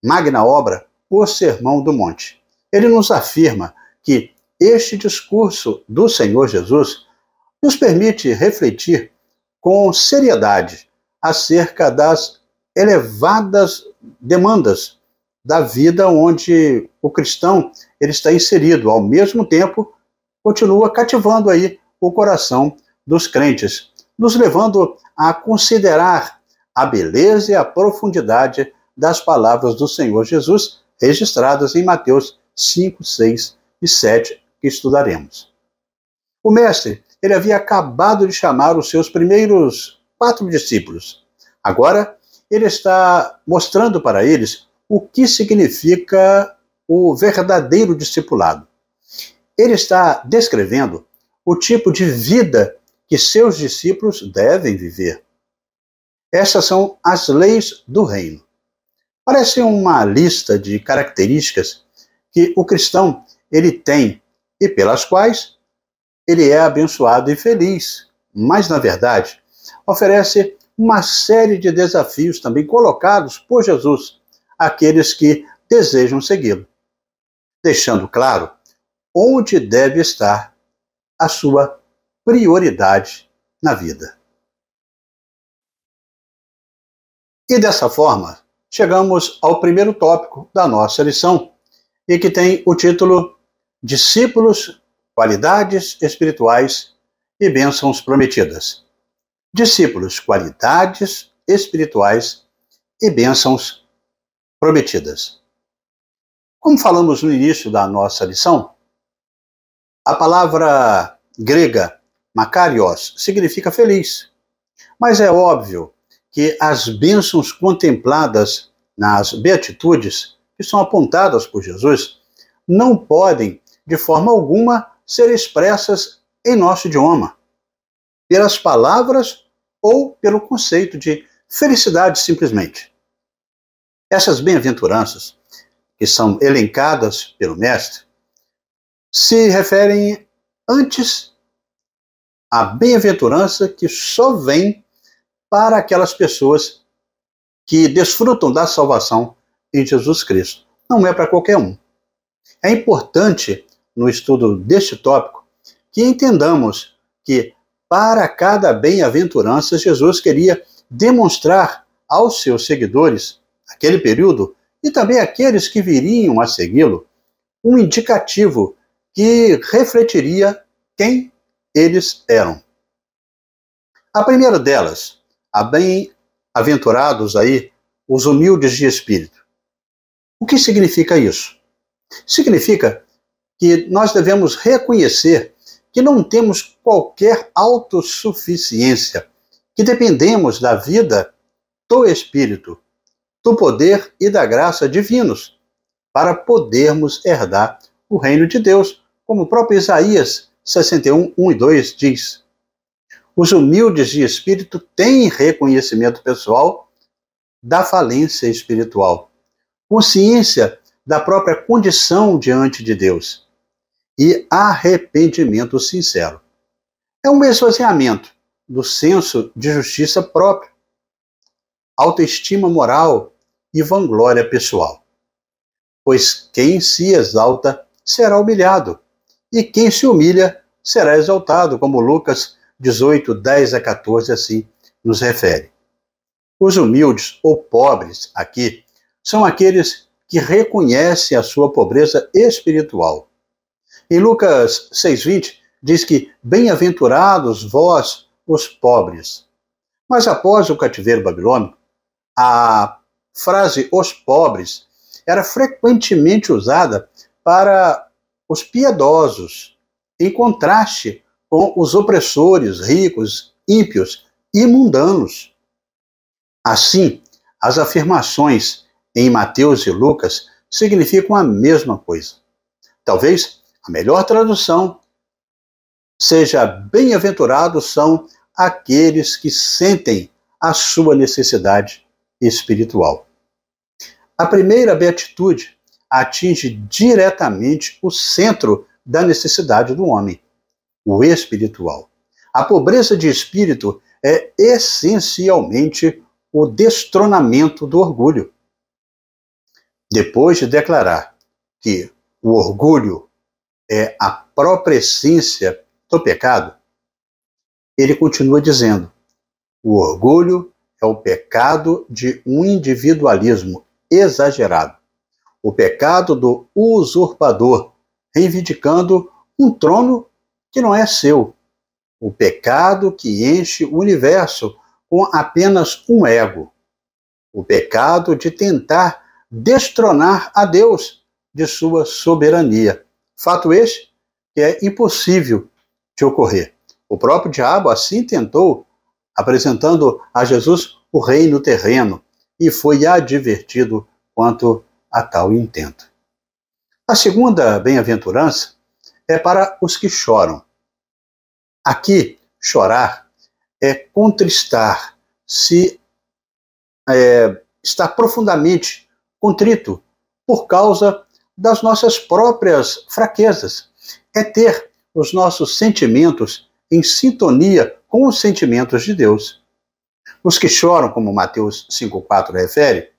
magna 0.02 0.46
obra, 0.46 0.86
O 1.10 1.26
Sermão 1.26 1.84
do 1.84 1.92
Monte. 1.92 2.42
Ele 2.72 2.88
nos 2.88 3.12
afirma 3.12 3.76
que 4.02 4.32
este 4.60 4.98
discurso 4.98 5.84
do 5.88 6.08
Senhor 6.08 6.48
Jesus 6.48 7.06
nos 7.62 7.76
permite 7.76 8.32
refletir 8.32 9.12
com 9.60 9.92
seriedade 9.92 10.90
acerca 11.22 11.90
das 11.90 12.40
elevadas 12.76 13.84
demandas 14.20 14.98
da 15.44 15.60
vida 15.60 16.08
onde 16.08 16.90
o 17.02 17.10
cristão 17.10 17.72
ele 18.00 18.12
está 18.12 18.32
inserido, 18.32 18.90
ao 18.90 19.02
mesmo 19.02 19.46
tempo 19.46 19.94
continua 20.46 20.94
cativando 20.94 21.50
aí 21.50 21.80
o 22.00 22.12
coração 22.12 22.78
dos 23.06 23.26
crentes 23.26 23.90
nos 24.16 24.36
levando 24.36 24.96
a 25.18 25.34
considerar 25.34 26.40
a 26.76 26.86
beleza 26.86 27.52
e 27.52 27.56
a 27.56 27.66
profundidade 27.66 28.72
das 28.96 29.20
palavras 29.20 29.74
do 29.74 29.88
Senhor 29.88 30.24
Jesus 30.24 30.82
registradas 31.02 31.76
em 31.76 31.84
Mateus 31.84 32.40
5, 32.56 33.04
6 33.04 33.58
e 33.82 33.88
7, 33.88 34.40
que 34.62 34.68
estudaremos. 34.68 35.52
O 36.44 36.52
mestre, 36.52 37.04
ele 37.24 37.34
havia 37.34 37.56
acabado 37.56 38.28
de 38.28 38.32
chamar 38.32 38.78
os 38.78 38.88
seus 38.88 39.10
primeiros 39.10 40.00
quatro 40.16 40.48
discípulos. 40.48 41.26
Agora, 41.64 42.20
ele 42.52 42.66
está 42.66 43.40
mostrando 43.48 44.00
para 44.00 44.24
eles 44.24 44.68
o 44.88 45.02
que 45.02 45.28
significa 45.28 46.56
o 46.88 47.16
verdadeiro 47.16 47.96
discipulado. 47.98 48.65
Ele 49.58 49.74
está 49.74 50.22
descrevendo 50.26 51.08
o 51.46 51.56
tipo 51.56 51.92
de 51.92 52.06
vida 52.06 52.76
que 53.08 53.18
seus 53.18 53.58
discípulos 53.58 54.22
devem 54.32 54.76
viver. 54.76 55.24
Essas 56.34 56.66
são 56.66 56.98
as 57.04 57.28
leis 57.30 57.84
do 57.88 58.04
reino. 58.04 58.44
Parece 59.24 59.62
uma 59.62 60.04
lista 60.04 60.60
de 60.60 60.80
características 60.80 61.84
que 62.32 62.54
o 62.58 62.66
cristão 62.66 63.24
ele 63.52 63.72
tem 63.72 64.22
e 64.60 64.68
pelas 64.68 65.06
quais 65.06 65.56
ele 66.28 66.50
é 66.50 66.60
abençoado 66.60 67.32
e 67.32 67.36
feliz. 67.36 68.08
Mas 68.34 68.68
na 68.68 68.80
verdade, 68.80 69.42
oferece 69.88 70.58
uma 70.78 71.02
série 71.02 71.58
de 71.58 71.72
desafios 71.72 72.40
também 72.40 72.66
colocados 72.66 73.38
por 73.38 73.64
Jesus 73.64 74.20
àqueles 74.60 75.14
que 75.14 75.46
desejam 75.70 76.20
segui-lo, 76.20 76.68
deixando 77.64 78.08
claro 78.08 78.52
onde 79.16 79.60
deve 79.60 80.02
estar 80.02 80.54
a 81.18 81.30
sua 81.30 81.82
prioridade 82.26 83.32
na 83.64 83.74
vida. 83.74 84.20
E 87.50 87.60
dessa 87.60 87.90
forma, 87.90 88.40
chegamos 88.70 89.40
ao 89.42 89.62
primeiro 89.62 89.94
tópico 89.94 90.50
da 90.54 90.68
nossa 90.68 91.02
lição, 91.02 91.54
e 92.08 92.20
que 92.20 92.30
tem 92.30 92.62
o 92.66 92.76
título 92.76 93.40
Discípulos, 93.82 94.82
Qualidades 95.16 95.98
Espirituais 96.02 96.94
e 97.40 97.50
Bênçãos 97.50 98.02
Prometidas. 98.02 98.84
Discípulos, 99.54 100.20
Qualidades 100.20 101.32
Espirituais 101.48 102.46
e 103.02 103.10
Bênçãos 103.10 103.88
Prometidas. 104.60 105.42
Como 106.60 106.78
falamos 106.78 107.24
no 107.24 107.32
início 107.32 107.72
da 107.72 107.88
nossa 107.88 108.26
lição, 108.26 108.75
a 110.06 110.14
palavra 110.14 111.18
grega 111.38 112.00
Makarios 112.34 113.16
significa 113.18 113.72
feliz. 113.72 114.30
Mas 115.00 115.20
é 115.20 115.32
óbvio 115.32 115.94
que 116.32 116.56
as 116.62 116.88
bênçãos 116.88 117.52
contempladas 117.52 118.72
nas 118.96 119.34
beatitudes, 119.34 120.38
que 120.56 120.64
são 120.64 120.80
apontadas 120.80 121.48
por 121.48 121.64
Jesus, 121.64 122.20
não 122.68 122.96
podem, 122.96 123.62
de 123.88 123.98
forma 123.98 124.32
alguma, 124.32 124.92
ser 125.08 125.34
expressas 125.34 126.22
em 126.46 126.56
nosso 126.56 126.88
idioma, 126.88 127.36
pelas 128.30 128.60
palavras 128.60 129.46
ou 129.82 130.12
pelo 130.12 130.42
conceito 130.42 130.98
de 130.98 131.26
felicidade 131.50 132.20
simplesmente. 132.20 132.94
Essas 134.12 134.40
bem-aventuranças, 134.40 135.38
que 135.98 136.06
são 136.06 136.38
elencadas 136.42 137.36
pelo 137.40 137.56
Mestre, 137.56 138.05
se 139.16 139.48
referem 139.48 140.28
antes 140.68 141.32
a 142.52 142.66
bem-aventurança 142.66 143.70
que 143.70 143.88
só 143.88 144.36
vem 144.36 144.84
para 145.50 145.78
aquelas 145.78 146.14
pessoas 146.14 146.82
que 147.66 147.88
desfrutam 147.88 148.52
da 148.52 148.68
salvação 148.68 149.38
em 149.74 149.86
Jesus 149.86 150.22
Cristo. 150.22 150.66
Não 150.90 151.08
é 151.08 151.14
para 151.14 151.28
qualquer 151.28 151.56
um. 151.56 151.78
É 152.62 152.72
importante, 152.72 153.66
no 153.96 154.10
estudo 154.10 154.58
deste 154.58 154.98
tópico, 154.98 155.48
que 155.94 156.04
entendamos 156.04 156.98
que 157.24 157.54
para 157.88 158.28
cada 158.28 158.74
bem-aventurança, 158.74 159.78
Jesus 159.78 160.20
queria 160.20 160.62
demonstrar 160.92 161.88
aos 162.06 162.42
seus 162.42 162.66
seguidores, 162.66 163.40
naquele 163.70 164.00
período, 164.00 164.54
e 164.84 164.92
também 164.92 165.20
aqueles 165.20 165.70
que 165.70 165.82
viriam 165.82 166.42
a 166.42 166.48
segui-lo, 166.48 167.08
um 167.64 167.78
indicativo 167.78 168.75
que 169.16 169.60
refletiria 169.72 170.62
quem 170.98 171.32
eles 171.74 172.24
eram. 172.30 172.62
A 174.14 174.24
primeira 174.24 174.60
delas, 174.60 175.20
a 175.52 175.64
bem-aventurados 175.64 177.36
aí, 177.36 177.72
os 178.08 178.26
humildes 178.26 178.74
de 178.74 178.86
espírito. 178.86 179.44
O 180.40 180.46
que 180.46 180.60
significa 180.60 181.18
isso? 181.18 181.58
Significa 182.28 183.04
que 183.58 183.88
nós 183.88 184.14
devemos 184.14 184.56
reconhecer 184.56 185.56
que 185.96 186.02
não 186.02 186.22
temos 186.22 186.78
qualquer 186.84 187.50
autossuficiência, 187.56 189.30
que 189.74 189.82
dependemos 189.82 190.60
da 190.60 190.76
vida 190.76 191.34
do 191.90 192.06
Espírito, 192.06 192.78
do 193.42 193.56
poder 193.56 194.14
e 194.20 194.30
da 194.30 194.46
graça 194.46 194.90
divinos, 194.90 195.58
para 196.12 196.36
podermos 196.36 197.26
herdar 197.26 197.80
o 198.10 198.18
reino 198.18 198.46
de 198.46 198.60
Deus, 198.60 199.05
como 199.26 199.44
o 199.44 199.48
próprio 199.48 199.78
Isaías 199.78 200.50
61, 200.64 201.34
1 201.38 201.52
e 201.52 201.56
2 201.56 201.96
diz: 201.96 202.44
Os 203.36 203.52
humildes 203.52 204.10
de 204.10 204.24
espírito 204.24 204.80
têm 204.80 205.30
reconhecimento 205.30 206.24
pessoal 206.24 206.92
da 207.62 207.84
falência 207.84 208.48
espiritual, 208.48 209.32
consciência 209.90 210.80
da 211.06 211.20
própria 211.20 211.56
condição 211.56 212.40
diante 212.40 212.84
de 212.84 212.96
Deus 212.96 213.48
e 214.18 214.48
arrependimento 214.50 215.80
sincero. 215.80 216.42
É 217.24 217.30
um 217.30 217.44
esvaziamento 217.44 218.34
do 218.68 218.84
senso 218.84 219.52
de 219.56 219.72
justiça 219.72 220.24
próprio, 220.24 220.72
autoestima 221.98 222.70
moral 222.70 223.34
e 223.74 223.84
vanglória 223.84 224.48
pessoal. 224.50 225.04
Pois 226.04 226.50
quem 226.54 226.80
se 226.80 227.14
exalta 227.14 227.86
será 228.04 228.40
humilhado, 228.40 229.00
e 229.56 229.64
quem 229.64 229.90
se 229.90 230.06
humilha 230.06 230.62
será 230.84 231.18
exaltado, 231.18 231.80
como 231.80 232.02
Lucas 232.02 232.58
18, 232.78 233.34
10 233.34 233.74
a 233.74 233.80
14 233.80 234.34
assim 234.34 234.68
nos 235.02 235.22
refere. 235.22 235.72
Os 236.60 236.76
humildes 236.76 237.40
ou 237.42 237.56
pobres 237.56 238.32
aqui 238.36 238.84
são 239.24 239.46
aqueles 239.46 240.10
que 240.28 240.40
reconhecem 240.40 241.38
a 241.38 241.44
sua 241.44 241.72
pobreza 241.72 242.30
espiritual. 242.36 243.30
Em 244.12 244.20
Lucas 244.20 244.90
6,20 244.92 245.54
diz 245.82 246.04
que 246.04 246.34
bem-aventurados 246.44 247.64
vós, 247.64 248.28
os 248.46 248.68
pobres. 248.68 249.46
Mas 250.10 250.28
após 250.28 250.70
o 250.70 250.76
cativeiro 250.76 251.24
babilônico, 251.24 251.78
a 252.38 253.00
frase 253.34 253.88
os 253.90 254.12
pobres 254.12 254.86
era 255.26 255.46
frequentemente 255.46 256.52
usada 256.52 257.10
para 257.42 258.06
os 258.48 258.64
piedosos, 258.64 259.78
em 260.20 260.32
contraste 260.32 261.24
com 261.50 261.74
os 261.76 261.96
opressores, 261.96 262.82
ricos, 262.82 263.54
ímpios 263.68 264.26
e 264.54 264.66
mundanos. 264.66 265.54
Assim, 266.64 267.22
as 267.62 267.78
afirmações 267.78 268.86
em 269.16 269.30
Mateus 269.30 269.86
e 269.86 269.92
Lucas 269.92 270.48
significam 270.70 271.36
a 271.36 271.44
mesma 271.44 271.98
coisa. 271.98 272.36
Talvez 273.04 273.62
a 273.88 273.92
melhor 273.92 274.24
tradução 274.24 275.00
seja: 276.20 276.66
bem-aventurados 276.66 277.86
são 277.86 278.28
aqueles 278.56 279.36
que 279.38 279.52
sentem 279.52 280.30
a 280.60 280.74
sua 280.74 281.16
necessidade 281.16 282.06
espiritual. 282.42 283.28
A 284.38 284.46
primeira 284.46 284.96
beatitude 284.96 285.75
atinge 286.20 286.70
diretamente 286.70 288.00
o 288.02 288.10
centro 288.10 288.88
da 289.06 289.22
necessidade 289.22 289.94
do 289.94 290.06
homem, 290.06 290.42
o 291.04 291.24
espiritual. 291.24 292.10
A 292.54 292.64
pobreza 292.64 293.18
de 293.18 293.28
espírito 293.28 294.02
é 294.24 294.54
essencialmente 294.58 296.24
o 296.54 296.66
destronamento 296.68 297.86
do 297.86 298.00
orgulho. 298.00 298.54
Depois 300.10 300.58
de 300.58 300.68
declarar 300.68 301.36
que 301.82 302.10
o 302.42 302.54
orgulho 302.54 303.30
é 303.92 304.16
a 304.20 304.32
própria 304.32 304.96
essência 304.96 305.84
do 306.10 306.24
pecado, 306.24 306.74
ele 307.98 308.16
continua 308.16 308.62
dizendo: 308.62 309.12
o 309.84 309.98
orgulho 309.98 310.74
é 311.02 311.06
o 311.06 311.16
pecado 311.16 312.06
de 312.10 312.42
um 312.46 312.64
individualismo 312.64 313.86
exagerado 314.10 315.05
o 315.66 315.74
pecado 315.74 316.36
do 316.36 316.68
usurpador, 316.76 317.94
reivindicando 318.36 319.32
um 319.60 319.72
trono 319.72 320.30
que 320.72 320.80
não 320.80 320.94
é 320.94 321.08
seu. 321.08 321.56
O 322.22 322.32
pecado 322.32 323.12
que 323.12 323.44
enche 323.44 323.84
o 323.84 323.98
universo 323.98 324.78
com 325.10 325.24
apenas 325.34 326.06
um 326.08 326.24
ego. 326.24 326.72
O 327.52 327.64
pecado 327.64 328.36
de 328.36 328.52
tentar 328.52 329.24
destronar 329.50 330.52
a 330.54 330.66
Deus 330.66 331.26
de 331.52 331.66
sua 331.66 332.06
soberania. 332.06 333.04
Fato 333.36 333.74
este 333.74 334.14
que 334.54 334.62
é 334.62 334.86
impossível 334.86 335.68
de 336.16 336.24
ocorrer. 336.24 336.76
O 337.10 337.18
próprio 337.18 337.52
diabo 337.52 337.90
assim 337.90 338.24
tentou, 338.24 338.86
apresentando 339.36 340.22
a 340.32 340.46
Jesus 340.46 341.00
o 341.12 341.20
reino 341.20 341.60
terreno, 341.60 342.22
e 342.60 342.70
foi 342.70 343.08
advertido 343.08 344.08
quanto 344.36 344.85
a 345.16 345.24
tal 345.24 345.54
intento. 345.54 346.12
A 347.08 347.16
segunda 347.16 347.80
bem-aventurança 347.80 348.74
é 349.26 349.40
para 349.40 349.78
os 349.82 349.96
que 349.96 350.10
choram. 350.10 350.62
Aqui, 351.86 352.38
chorar 352.60 353.26
é 353.82 353.94
contristar, 353.94 355.18
se 355.48 356.02
é, 357.08 357.62
está 357.82 358.10
profundamente 358.10 359.10
contrito 359.40 360.04
por 360.46 360.66
causa 360.66 361.26
das 361.58 361.82
nossas 361.82 362.20
próprias 362.20 363.06
fraquezas. 363.08 363.88
É 364.36 364.44
ter 364.44 364.92
os 365.14 365.32
nossos 365.32 365.78
sentimentos 365.78 366.70
em 366.92 367.02
sintonia 367.02 367.98
com 368.10 368.28
os 368.28 368.42
sentimentos 368.42 369.06
de 369.06 369.14
Deus. 369.14 369.64
Os 370.44 370.58
que 370.58 370.68
choram, 370.68 371.10
como 371.10 371.34
Mateus 371.34 371.88
5,4 371.90 372.52
refere, 372.52 373.14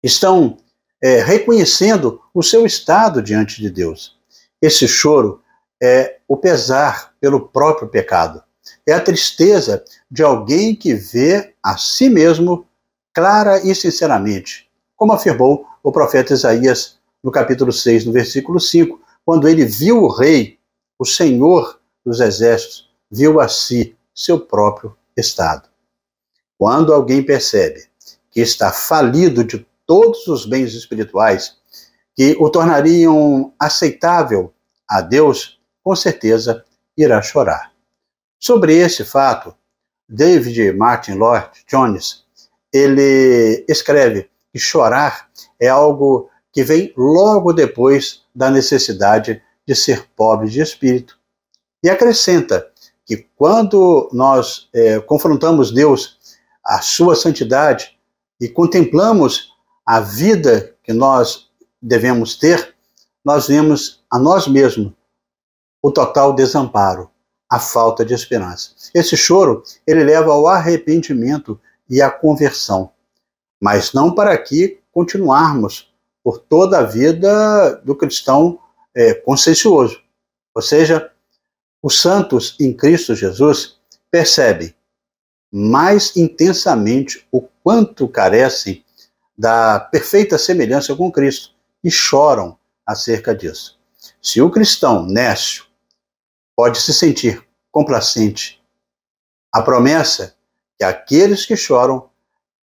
estão 0.00 0.58
é, 1.02 1.20
reconhecendo 1.20 2.20
o 2.32 2.42
seu 2.42 2.64
estado 2.64 3.20
diante 3.20 3.60
de 3.60 3.68
Deus. 3.68 4.16
Esse 4.60 4.86
choro 4.86 5.42
é 5.82 6.18
o 6.28 6.36
pesar 6.36 7.12
pelo 7.20 7.48
próprio 7.48 7.88
pecado. 7.88 8.42
É 8.86 8.92
a 8.92 9.00
tristeza 9.00 9.84
de 10.08 10.22
alguém 10.22 10.76
que 10.76 10.94
vê 10.94 11.54
a 11.60 11.76
si 11.76 12.08
mesmo 12.08 12.64
clara 13.12 13.58
e 13.66 13.74
sinceramente, 13.74 14.70
como 14.96 15.12
afirmou 15.12 15.66
o 15.82 15.90
profeta 15.90 16.32
Isaías 16.32 16.98
no 17.22 17.32
capítulo 17.32 17.72
6, 17.72 18.06
no 18.06 18.12
versículo 18.12 18.60
5, 18.60 19.00
quando 19.24 19.48
ele 19.48 19.64
viu 19.64 20.02
o 20.02 20.08
rei, 20.08 20.58
o 20.98 21.04
senhor 21.04 21.80
dos 22.04 22.20
exércitos, 22.20 22.88
viu 23.10 23.40
a 23.40 23.48
si 23.48 23.96
seu 24.14 24.38
próprio 24.38 24.96
estado. 25.16 25.68
Quando 26.56 26.92
alguém 26.92 27.22
percebe 27.22 27.84
que 28.30 28.40
está 28.40 28.70
falido 28.72 29.42
de 29.42 29.66
todos 29.92 30.26
os 30.26 30.46
bens 30.46 30.72
espirituais 30.72 31.54
que 32.16 32.34
o 32.40 32.48
tornariam 32.48 33.52
aceitável 33.60 34.50
a 34.88 35.02
Deus, 35.02 35.60
com 35.84 35.94
certeza 35.94 36.64
irá 36.96 37.20
chorar. 37.20 37.74
Sobre 38.40 38.74
esse 38.74 39.04
fato, 39.04 39.54
David 40.08 40.72
Martin 40.72 41.12
Lloyd 41.12 41.50
Jones, 41.70 42.24
ele 42.72 43.66
escreve 43.68 44.30
que 44.50 44.58
chorar 44.58 45.28
é 45.60 45.68
algo 45.68 46.30
que 46.50 46.64
vem 46.64 46.90
logo 46.96 47.52
depois 47.52 48.22
da 48.34 48.50
necessidade 48.50 49.42
de 49.68 49.74
ser 49.74 50.08
pobre 50.16 50.48
de 50.48 50.62
espírito. 50.62 51.18
E 51.84 51.90
acrescenta 51.90 52.66
que 53.04 53.26
quando 53.36 54.08
nós 54.10 54.70
é, 54.72 55.00
confrontamos 55.00 55.70
Deus, 55.70 56.16
a 56.64 56.80
sua 56.80 57.14
santidade, 57.14 57.94
e 58.40 58.48
contemplamos 58.48 59.51
a 59.86 60.00
vida 60.00 60.74
que 60.82 60.92
nós 60.92 61.50
devemos 61.80 62.36
ter, 62.36 62.74
nós 63.24 63.48
vemos 63.48 64.02
a 64.10 64.18
nós 64.18 64.46
mesmos 64.46 64.92
o 65.82 65.90
total 65.90 66.32
desamparo, 66.34 67.10
a 67.50 67.58
falta 67.58 68.04
de 68.04 68.14
esperança. 68.14 68.70
Esse 68.94 69.16
choro, 69.16 69.62
ele 69.86 70.04
leva 70.04 70.32
ao 70.32 70.46
arrependimento 70.46 71.60
e 71.90 72.00
à 72.00 72.10
conversão, 72.10 72.92
mas 73.60 73.92
não 73.92 74.14
para 74.14 74.36
que 74.38 74.80
continuarmos 74.92 75.92
por 76.22 76.38
toda 76.38 76.78
a 76.78 76.82
vida 76.82 77.74
do 77.84 77.96
cristão 77.96 78.58
é, 78.94 79.14
consciencioso. 79.14 80.00
Ou 80.54 80.62
seja, 80.62 81.10
os 81.82 82.00
santos 82.00 82.56
em 82.60 82.72
Cristo 82.72 83.14
Jesus 83.14 83.76
percebem 84.10 84.72
mais 85.50 86.16
intensamente 86.16 87.26
o 87.32 87.42
quanto 87.62 88.06
carecem 88.06 88.84
da 89.36 89.80
perfeita 89.80 90.38
semelhança 90.38 90.94
com 90.94 91.10
Cristo 91.10 91.50
e 91.82 91.90
choram 91.90 92.58
acerca 92.86 93.34
disso. 93.34 93.78
Se 94.20 94.40
o 94.40 94.50
cristão 94.50 95.06
nécio 95.06 95.64
pode 96.56 96.80
se 96.80 96.92
sentir 96.92 97.42
complacente, 97.70 98.62
a 99.52 99.62
promessa 99.62 100.34
que 100.78 100.84
aqueles 100.84 101.46
que 101.46 101.56
choram 101.56 102.10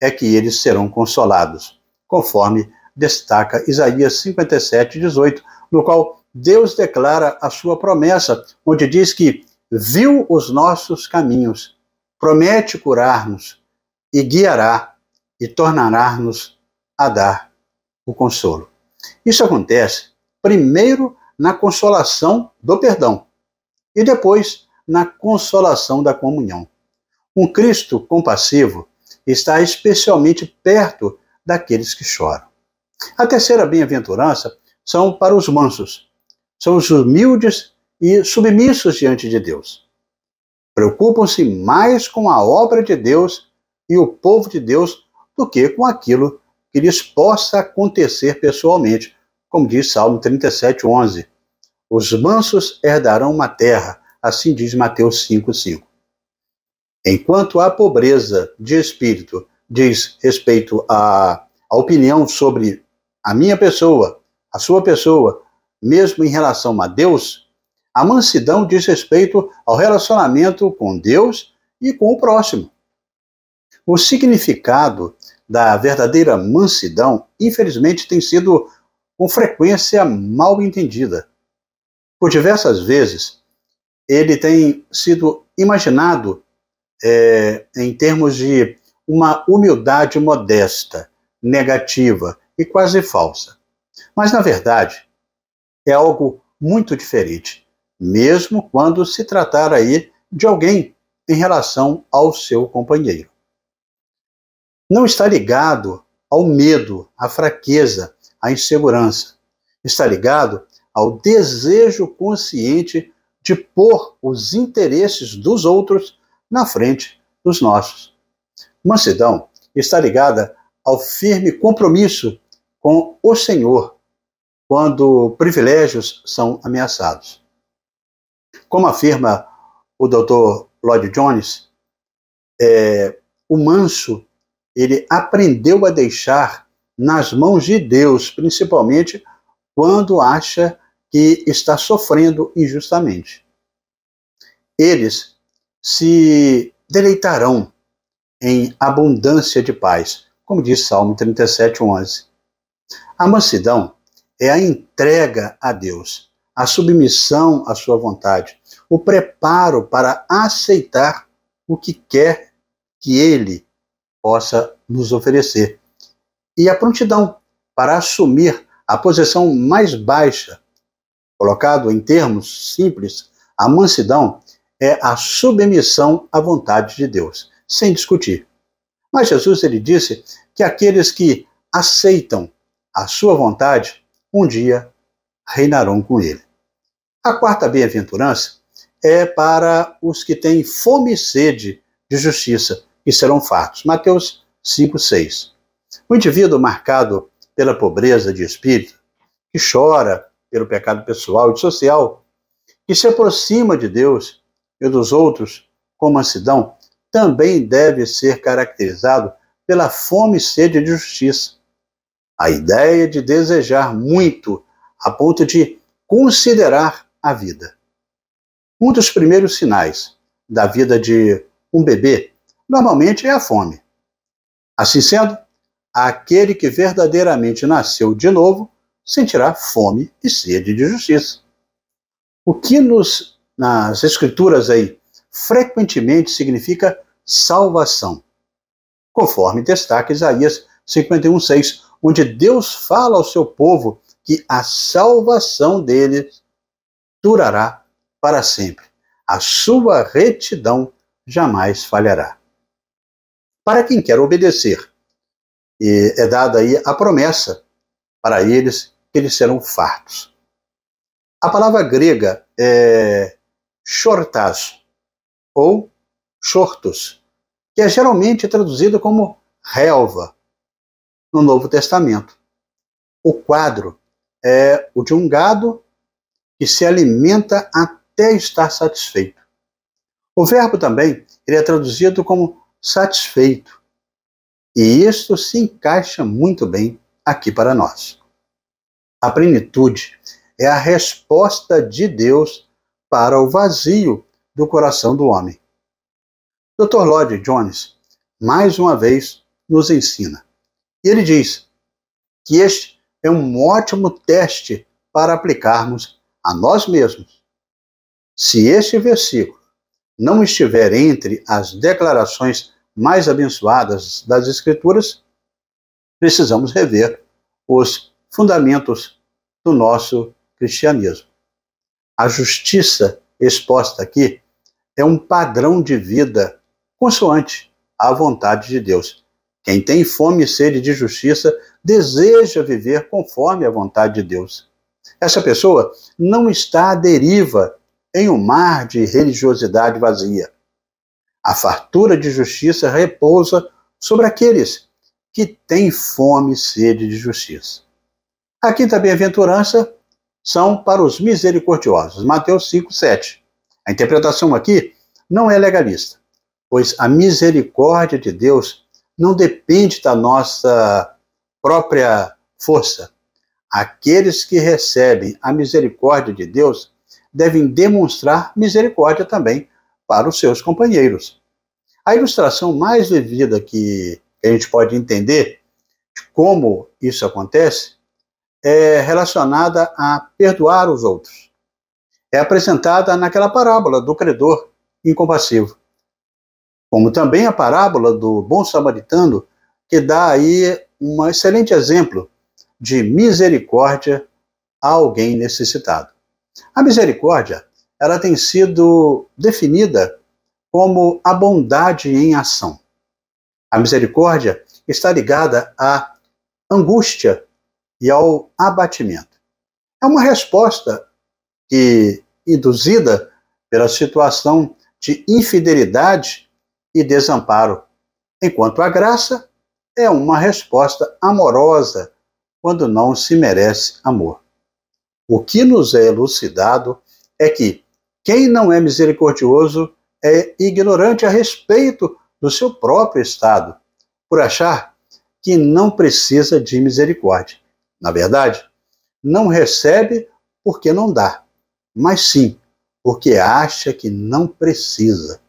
é 0.01 0.11
que 0.11 0.35
eles 0.35 0.61
serão 0.61 0.89
consolados, 0.89 1.79
conforme 2.07 2.71
destaca 2.95 3.63
Isaías 3.69 4.19
57, 4.21 4.99
18, 4.99 5.43
no 5.71 5.83
qual 5.83 6.23
Deus 6.33 6.75
declara 6.75 7.37
a 7.41 7.49
sua 7.49 7.77
promessa, 7.77 8.43
onde 8.65 8.87
diz 8.87 9.13
que 9.13 9.45
viu 9.71 10.25
os 10.29 10.49
nossos 10.49 11.07
caminhos, 11.07 11.77
promete 12.19 12.77
curar-nos 12.77 13.61
e 14.13 14.23
guiará 14.23 14.95
e 15.39 15.47
tornará-nos 15.47 16.56
a 16.97 17.09
dar 17.09 17.51
o 18.05 18.13
consolo. 18.13 18.69
Isso 19.25 19.43
acontece 19.43 20.11
primeiro 20.41 21.15
na 21.37 21.53
consolação 21.53 22.51
do 22.61 22.79
perdão 22.79 23.27
e 23.95 24.03
depois 24.03 24.67
na 24.87 25.05
consolação 25.05 26.01
da 26.01 26.13
comunhão. 26.13 26.67
Um 27.35 27.51
Cristo 27.51 27.99
compassivo 27.99 28.87
está 29.25 29.61
especialmente 29.61 30.45
perto 30.63 31.19
daqueles 31.45 31.93
que 31.93 32.03
choram. 32.03 32.47
A 33.17 33.27
terceira 33.27 33.65
bem-aventurança 33.65 34.57
são 34.83 35.13
para 35.13 35.35
os 35.35 35.47
mansos, 35.47 36.09
são 36.57 36.77
os 36.77 36.89
humildes 36.89 37.73
e 38.01 38.23
submissos 38.23 38.95
diante 38.95 39.29
de 39.29 39.39
Deus. 39.39 39.87
Preocupam-se 40.73 41.43
mais 41.43 42.07
com 42.07 42.29
a 42.29 42.43
obra 42.43 42.81
de 42.83 42.95
Deus 42.95 43.51
e 43.89 43.97
o 43.97 44.07
povo 44.07 44.49
de 44.49 44.59
Deus 44.59 45.05
do 45.37 45.47
que 45.47 45.69
com 45.69 45.85
aquilo 45.85 46.41
que 46.71 46.79
lhes 46.79 47.01
possa 47.01 47.59
acontecer 47.59 48.39
pessoalmente, 48.39 49.15
como 49.49 49.67
diz 49.67 49.91
Salmo 49.91 50.19
37, 50.19 50.85
11. 50.85 51.27
Os 51.89 52.11
mansos 52.13 52.79
herdarão 52.83 53.31
uma 53.31 53.47
terra, 53.47 54.01
assim 54.21 54.53
diz 54.53 54.73
Mateus 54.73 55.27
5,5. 55.27 55.83
Enquanto 57.05 57.59
a 57.59 57.71
pobreza 57.71 58.51
de 58.59 58.75
espírito 58.75 59.47
diz 59.69 60.17
respeito 60.21 60.85
à, 60.89 61.45
à 61.69 61.77
opinião 61.77 62.27
sobre 62.27 62.83
a 63.23 63.33
minha 63.33 63.57
pessoa, 63.57 64.21
a 64.53 64.59
sua 64.59 64.83
pessoa, 64.83 65.41
mesmo 65.81 66.23
em 66.23 66.29
relação 66.29 66.81
a 66.81 66.87
Deus, 66.87 67.47
a 67.93 68.05
mansidão 68.05 68.65
diz 68.65 68.85
respeito 68.85 69.49
ao 69.65 69.75
relacionamento 69.75 70.71
com 70.71 70.99
Deus 70.99 71.53
e 71.81 71.93
com 71.93 72.13
o 72.13 72.17
próximo. 72.17 72.71
O 73.85 73.97
significado 73.97 75.15
da 75.47 75.77
verdadeira 75.77 76.35
mansidão, 76.37 77.27
infelizmente, 77.39 78.07
tem 78.07 78.19
sido 78.19 78.69
com 79.17 79.29
frequência 79.29 80.03
mal 80.03 80.61
entendida. 80.61 81.27
Por 82.19 82.29
diversas 82.29 82.81
vezes, 82.83 83.41
ele 84.07 84.37
tem 84.37 84.85
sido 84.91 85.45
imaginado 85.57 86.43
é, 87.03 87.65
em 87.75 87.93
termos 87.93 88.35
de 88.35 88.77
uma 89.07 89.45
humildade 89.47 90.19
modesta, 90.19 91.09
negativa 91.41 92.37
e 92.57 92.65
quase 92.65 93.01
falsa. 93.01 93.57
Mas, 94.15 94.31
na 94.31 94.41
verdade, 94.41 95.07
é 95.87 95.93
algo 95.93 96.43
muito 96.59 96.95
diferente, 96.95 97.65
mesmo 97.99 98.69
quando 98.69 99.05
se 99.05 99.23
tratar 99.23 99.73
aí 99.73 100.11
de 100.31 100.45
alguém 100.45 100.95
em 101.29 101.35
relação 101.35 102.03
ao 102.11 102.33
seu 102.33 102.67
companheiro. 102.67 103.29
Não 104.89 105.05
está 105.05 105.27
ligado 105.27 106.03
ao 106.29 106.45
medo, 106.45 107.09
à 107.17 107.27
fraqueza, 107.27 108.15
à 108.41 108.51
insegurança. 108.51 109.35
Está 109.83 110.05
ligado 110.05 110.65
ao 110.93 111.19
desejo 111.19 112.07
consciente 112.07 113.13
de 113.41 113.55
pôr 113.55 114.17
os 114.21 114.53
interesses 114.53 115.35
dos 115.35 115.65
outros 115.65 116.19
na 116.49 116.65
frente 116.65 117.21
dos 117.43 117.61
nossos. 117.61 118.15
Mansidão 118.83 119.49
está 119.75 119.99
ligada 119.99 120.55
ao 120.83 120.99
firme 120.99 121.51
compromisso 121.51 122.39
com 122.79 123.17
o 123.21 123.35
Senhor 123.35 123.97
quando 124.67 125.35
privilégios 125.37 126.21
são 126.25 126.59
ameaçados. 126.63 127.43
Como 128.67 128.87
afirma 128.87 129.47
o 129.97 130.07
Dr. 130.07 130.67
Lloyd 130.83 131.09
Jones, 131.09 131.69
é, 132.59 133.17
o 133.47 133.57
manso 133.57 134.25
ele 134.77 135.07
aprendeu 135.09 135.87
a 135.87 135.89
deixar 135.89 136.67
nas 136.95 137.33
mãos 137.33 137.65
de 137.65 137.79
Deus, 137.79 138.29
principalmente 138.29 139.23
quando 139.75 140.21
acha 140.21 140.77
que 141.09 141.43
está 141.47 141.75
sofrendo 141.77 142.51
injustamente. 142.55 143.43
Eles 144.77 145.35
se 145.81 146.71
deleitarão 146.87 147.73
em 148.39 148.75
abundância 148.79 149.63
de 149.63 149.73
paz, 149.73 150.25
como 150.45 150.61
diz 150.61 150.85
Salmo 150.85 151.15
37, 151.15 151.81
11. 151.81 152.25
A 153.17 153.27
mansidão 153.27 153.95
é 154.39 154.51
a 154.51 154.59
entrega 154.59 155.57
a 155.59 155.73
Deus, 155.73 156.29
a 156.55 156.67
submissão 156.67 157.63
à 157.67 157.73
sua 157.73 157.97
vontade, 157.97 158.59
o 158.87 158.99
preparo 158.99 159.87
para 159.87 160.23
aceitar 160.29 161.27
o 161.67 161.75
que 161.75 161.93
quer 161.93 162.53
que 162.99 163.17
ele 163.17 163.66
possa 164.27 164.75
nos 164.89 165.13
oferecer. 165.13 165.79
E 166.57 166.67
a 166.67 166.75
prontidão 166.75 167.37
para 167.73 167.97
assumir 167.97 168.67
a 168.85 168.97
posição 168.97 169.55
mais 169.55 169.95
baixa. 169.95 170.59
Colocado 171.39 171.89
em 171.89 172.01
termos 172.01 172.73
simples, 172.75 173.31
a 173.57 173.69
mansidão 173.69 174.41
é 174.81 174.99
a 175.01 175.15
submissão 175.15 176.27
à 176.29 176.41
vontade 176.41 176.97
de 176.97 177.07
Deus, 177.07 177.49
sem 177.65 177.93
discutir. 177.93 178.45
Mas 179.13 179.29
Jesus 179.29 179.63
ele 179.63 179.79
disse 179.79 180.25
que 180.53 180.61
aqueles 180.61 181.09
que 181.09 181.47
aceitam 181.73 182.51
a 182.93 183.07
sua 183.07 183.33
vontade, 183.33 184.03
um 184.33 184.45
dia 184.45 184.91
reinarão 185.47 186.01
com 186.01 186.19
ele. 186.19 186.43
A 187.23 187.33
quarta 187.33 187.69
bem-aventurança 187.69 188.57
é 189.01 189.25
para 189.25 189.97
os 190.01 190.21
que 190.21 190.35
têm 190.35 190.65
fome 190.65 191.13
e 191.13 191.17
sede 191.17 191.81
de 192.11 192.17
justiça, 192.17 192.86
e 193.07 193.13
serão 193.13 193.39
fartos. 193.39 193.85
Mateus 193.85 194.45
5:6. 194.61 195.53
O 196.09 196.15
indivíduo 196.15 196.59
marcado 196.59 197.29
pela 197.55 197.73
pobreza 197.73 198.33
de 198.33 198.43
espírito, 198.43 198.99
que 199.53 199.59
chora 199.59 200.27
pelo 200.51 200.67
pecado 200.67 201.05
pessoal 201.05 201.53
e 201.53 201.57
social, 201.57 202.25
que 202.85 202.93
se 202.93 203.07
aproxima 203.07 203.77
de 203.77 203.87
Deus 203.87 204.43
e 204.81 204.89
dos 204.89 205.13
outros 205.13 205.69
com 205.97 206.11
mansidão, 206.11 206.75
também 207.09 207.65
deve 207.65 208.05
ser 208.05 208.41
caracterizado 208.41 209.31
pela 209.65 209.89
fome 209.89 210.37
e 210.37 210.41
sede 210.41 210.81
de 210.81 210.91
justiça. 210.91 211.53
A 212.37 212.49
ideia 212.49 213.07
de 213.07 213.21
desejar 213.21 213.95
muito 213.95 214.63
a 214.99 215.09
ponto 215.09 215.45
de 215.45 215.79
considerar 216.05 217.07
a 217.23 217.33
vida. 217.33 217.75
Um 218.79 218.91
dos 218.91 219.09
primeiros 219.09 219.57
sinais 219.57 220.15
da 220.47 220.67
vida 220.67 220.99
de 220.99 221.43
um 221.73 221.83
bebê 221.83 222.33
normalmente 222.67 223.25
é 223.25 223.31
a 223.31 223.39
fome. 223.39 223.81
Assim 224.75 225.01
sendo, 225.01 225.37
aquele 225.93 226.53
que 226.53 226.69
verdadeiramente 226.69 227.65
nasceu 227.65 228.13
de 228.13 228.29
novo 228.29 228.71
sentirá 229.03 229.53
fome 229.53 230.11
e 230.23 230.29
sede 230.29 230.73
de 230.73 230.85
justiça. 230.85 231.39
O 232.45 232.53
que 232.53 232.79
nos, 232.79 233.39
nas 233.57 234.03
escrituras 234.03 234.69
aí 234.69 234.99
frequentemente 235.31 236.31
significa 236.31 236.99
salvação, 237.25 238.23
conforme 239.13 239.61
destaca 239.61 240.13
Isaías 240.13 240.65
51:6, 240.85 241.83
onde 242.01 242.23
Deus 242.23 242.73
fala 242.73 243.17
ao 243.17 243.23
seu 243.23 243.45
povo 243.45 244.01
que 244.23 244.45
a 244.47 244.63
salvação 244.63 245.81
deles 245.81 246.43
durará 247.23 247.83
para 248.21 248.43
sempre. 248.43 248.85
A 249.25 249.39
sua 249.39 250.03
retidão 250.03 250.93
jamais 251.25 251.83
falhará. 251.83 252.37
Para 253.67 253.83
quem 253.83 254.01
quer 254.01 254.17
obedecer, 254.17 254.89
e 255.77 256.13
é 256.17 256.25
dada 256.25 256.59
aí 256.59 256.81
a 256.85 256.93
promessa 256.93 257.65
para 258.21 258.41
eles 258.41 258.95
que 259.11 259.19
eles 259.19 259.35
serão 259.35 259.59
fartos. 259.59 260.33
A 261.43 261.49
palavra 261.49 261.83
grega 261.83 262.47
é 262.57 263.37
shortas 263.85 264.81
ou 265.53 265.91
shortos, 266.41 267.21
que 267.75 267.81
é 267.81 267.89
geralmente 267.89 268.47
traduzido 268.47 269.01
como 269.01 269.37
relva 269.61 270.33
no 271.33 271.41
Novo 271.41 271.67
Testamento. 271.67 272.39
O 273.21 273.33
quadro 273.33 273.99
é 274.45 274.89
o 274.95 275.03
de 275.03 275.13
um 275.13 275.27
gado 275.27 275.83
que 276.57 276.65
se 276.65 276.85
alimenta 276.85 277.69
até 277.75 278.31
estar 278.31 278.69
satisfeito. 278.69 279.41
O 280.33 280.45
verbo 280.45 280.77
também 280.77 281.25
ele 281.45 281.57
é 281.57 281.61
traduzido 281.61 282.23
como 282.23 282.65
satisfeito. 282.81 283.81
E 284.75 285.03
isto 285.03 285.35
se 285.35 285.59
encaixa 285.59 286.23
muito 286.23 286.65
bem 286.65 286.99
aqui 287.25 287.51
para 287.51 287.73
nós. 287.73 288.19
A 289.21 289.31
plenitude 289.31 290.19
é 290.59 290.67
a 290.67 290.77
resposta 290.77 291.81
de 291.81 292.07
Deus 292.07 292.69
para 293.09 293.41
o 293.41 293.49
vazio 293.49 294.25
do 294.55 294.67
coração 294.67 295.15
do 295.15 295.25
homem. 295.25 295.59
Dr. 296.79 297.03
Lloyd 297.05 297.39
Jones, 297.39 297.95
mais 298.39 298.77
uma 298.77 298.95
vez, 298.95 299.43
nos 299.67 299.89
ensina. 299.89 300.45
Ele 301.03 301.23
diz 301.23 301.67
que 302.45 302.57
este 302.57 302.99
é 303.23 303.29
um 303.29 303.59
ótimo 303.65 304.09
teste 304.09 304.85
para 305.11 305.33
aplicarmos 305.33 306.21
a 306.43 306.53
nós 306.53 306.87
mesmos. 306.87 307.43
Se 308.37 308.67
este 308.67 308.99
versículo 308.99 309.56
não 310.17 310.43
estiver 310.43 310.93
entre 310.93 311.43
as 311.47 311.73
declarações 311.73 312.73
mais 312.95 313.29
abençoadas 313.29 314.23
das 314.27 314.47
Escrituras, 314.47 315.23
precisamos 316.19 316.71
rever 316.71 317.21
os 317.67 318.11
fundamentos 318.33 319.19
do 319.63 319.73
nosso 319.73 320.33
cristianismo. 320.57 321.27
A 322.17 322.27
justiça 322.27 323.19
exposta 323.39 324.01
aqui 324.01 324.41
é 324.97 325.05
um 325.05 325.17
padrão 325.17 325.81
de 325.81 325.95
vida 325.97 326.59
consoante 326.97 327.71
à 327.99 328.11
vontade 328.11 328.69
de 328.69 328.79
Deus. 328.79 329.23
Quem 329.63 329.81
tem 329.81 330.03
fome 330.03 330.43
e 330.43 330.47
sede 330.47 330.81
de 330.81 330.93
justiça 330.93 331.55
deseja 331.83 332.63
viver 332.63 333.09
conforme 333.09 333.65
a 333.65 333.69
vontade 333.69 334.15
de 334.15 334.23
Deus. 334.23 334.67
Essa 335.21 335.41
pessoa 335.41 335.91
não 336.17 336.49
está 336.49 336.91
à 336.91 336.95
deriva 336.95 337.76
em 338.17 338.29
um 338.29 338.37
mar 338.37 338.87
de 338.87 339.05
religiosidade 339.05 339.99
vazia. 339.99 340.51
A 341.43 341.53
fartura 341.53 342.17
de 342.17 342.31
justiça 342.31 342.89
repousa 342.89 343.69
sobre 343.99 344.25
aqueles 344.25 344.87
que 345.31 345.45
têm 345.45 345.91
fome 345.91 346.53
e 346.53 346.57
sede 346.57 347.07
de 347.07 347.15
justiça. 347.15 347.81
A 348.59 348.73
quinta 348.73 348.97
bem-aventurança 348.97 349.93
são 350.43 350.83
para 350.83 351.03
os 351.03 351.19
misericordiosos. 351.19 352.25
Mateus 352.25 352.69
5, 352.71 352.91
7. 352.91 353.43
A 353.87 353.91
interpretação 353.91 354.55
aqui 354.55 354.93
não 355.29 355.51
é 355.51 355.59
legalista, 355.59 356.17
pois 356.67 356.95
a 356.97 357.07
misericórdia 357.07 358.17
de 358.17 358.31
Deus 358.31 358.85
não 359.17 359.35
depende 359.35 360.01
da 360.01 360.15
nossa 360.15 361.15
própria 361.61 362.33
força. 362.59 363.11
Aqueles 363.71 364.43
que 364.43 364.57
recebem 364.57 365.37
a 365.41 365.53
misericórdia 365.53 366.33
de 366.33 366.47
Deus 366.47 366.91
devem 367.33 367.67
demonstrar 367.67 368.51
misericórdia 368.55 369.25
também 369.25 369.67
para 370.07 370.27
os 370.27 370.39
seus 370.39 370.61
companheiros. 370.61 371.41
A 372.05 372.15
ilustração 372.15 372.73
mais 372.73 373.09
vivida 373.09 373.59
que 373.59 374.21
a 374.43 374.47
gente 374.47 374.69
pode 374.69 374.95
entender 374.95 375.59
de 376.15 376.27
como 376.33 376.87
isso 377.01 377.25
acontece 377.25 377.95
é 378.63 379.01
relacionada 379.01 379.91
a 379.97 380.27
perdoar 380.37 380.89
os 380.89 381.03
outros. 381.03 381.51
É 382.31 382.39
apresentada 382.39 383.15
naquela 383.15 383.49
parábola 383.49 384.01
do 384.01 384.15
credor 384.15 384.69
incompassivo. 385.03 385.77
Como 386.89 387.11
também 387.11 387.45
a 387.45 387.51
parábola 387.51 388.13
do 388.13 388.41
bom 388.41 388.63
samaritano, 388.63 389.45
que 389.89 389.99
dá 389.99 390.29
aí 390.29 390.81
um 390.99 391.25
excelente 391.27 391.73
exemplo 391.73 392.29
de 392.79 393.03
misericórdia 393.03 394.25
a 394.81 394.89
alguém 394.89 395.35
necessitado. 395.35 396.16
A 396.75 396.83
misericórdia, 396.83 397.65
ela 397.99 398.19
tem 398.19 398.35
sido 398.35 399.27
definida 399.37 400.19
como 400.71 401.19
a 401.23 401.33
bondade 401.33 402.09
em 402.09 402.35
ação. 402.35 402.79
A 403.71 403.79
misericórdia 403.79 404.63
está 404.87 405.11
ligada 405.11 405.73
à 405.77 406.15
angústia 406.71 407.43
e 407.99 408.09
ao 408.09 408.51
abatimento. 408.57 409.37
É 410.01 410.05
uma 410.05 410.21
resposta 410.21 411.07
que, 411.67 412.23
induzida 412.45 413.31
pela 413.69 413.89
situação 413.89 414.75
de 414.99 415.25
infidelidade 415.27 416.49
e 416.93 417.03
desamparo, 417.03 417.83
enquanto 418.41 418.81
a 418.81 418.89
graça 418.89 419.49
é 419.97 420.09
uma 420.09 420.37
resposta 420.37 421.17
amorosa 421.21 422.11
quando 422.61 422.87
não 422.87 423.15
se 423.15 423.35
merece 423.35 423.99
amor. 424.03 424.46
O 425.27 425.43
que 425.43 425.63
nos 425.63 425.93
é 425.93 426.07
elucidado 426.07 426.99
é 427.37 427.49
que 427.49 427.83
quem 428.23 428.47
não 428.47 428.71
é 428.71 428.79
misericordioso 428.79 429.93
é 430.23 430.55
ignorante 430.59 431.25
a 431.25 431.29
respeito 431.29 432.17
do 432.41 432.49
seu 432.49 432.73
próprio 432.73 433.21
estado, 433.21 433.75
por 434.29 434.41
achar 434.41 434.95
que 435.41 435.57
não 435.57 435.91
precisa 435.91 436.59
de 436.59 436.79
misericórdia. 436.79 437.57
Na 438.01 438.11
verdade, 438.11 438.63
não 439.23 439.47
recebe 439.47 440.27
porque 440.63 440.93
não 440.93 441.11
dá, 441.11 441.43
mas 441.95 442.21
sim 442.21 442.59
porque 443.03 443.35
acha 443.35 443.93
que 443.93 444.09
não 444.09 444.47
precisa. 444.47 445.39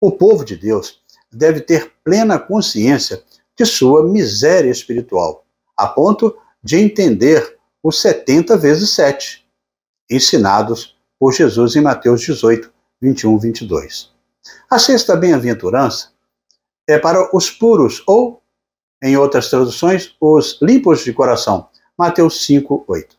O 0.00 0.10
povo 0.10 0.44
de 0.44 0.56
Deus 0.56 1.02
deve 1.30 1.60
ter 1.60 1.92
plena 2.02 2.38
consciência 2.38 3.22
de 3.54 3.66
sua 3.66 4.02
miséria 4.02 4.70
espiritual, 4.70 5.44
a 5.76 5.86
ponto 5.86 6.36
de 6.62 6.78
entender 6.78 7.55
os 7.86 8.00
70 8.00 8.56
vezes 8.56 8.90
7, 8.94 9.46
ensinados 10.10 10.96
por 11.20 11.32
Jesus 11.32 11.76
em 11.76 11.80
Mateus 11.80 12.20
18, 12.22 12.68
21, 13.00 13.38
22. 13.38 14.10
A 14.68 14.76
sexta 14.76 15.14
bem-aventurança 15.14 16.08
é 16.84 16.98
para 16.98 17.30
os 17.32 17.48
puros, 17.48 18.02
ou, 18.04 18.42
em 19.00 19.16
outras 19.16 19.50
traduções, 19.50 20.16
os 20.20 20.58
limpos 20.60 21.04
de 21.04 21.12
coração. 21.12 21.68
Mateus 21.96 22.44
5, 22.44 22.84
8. 22.88 23.16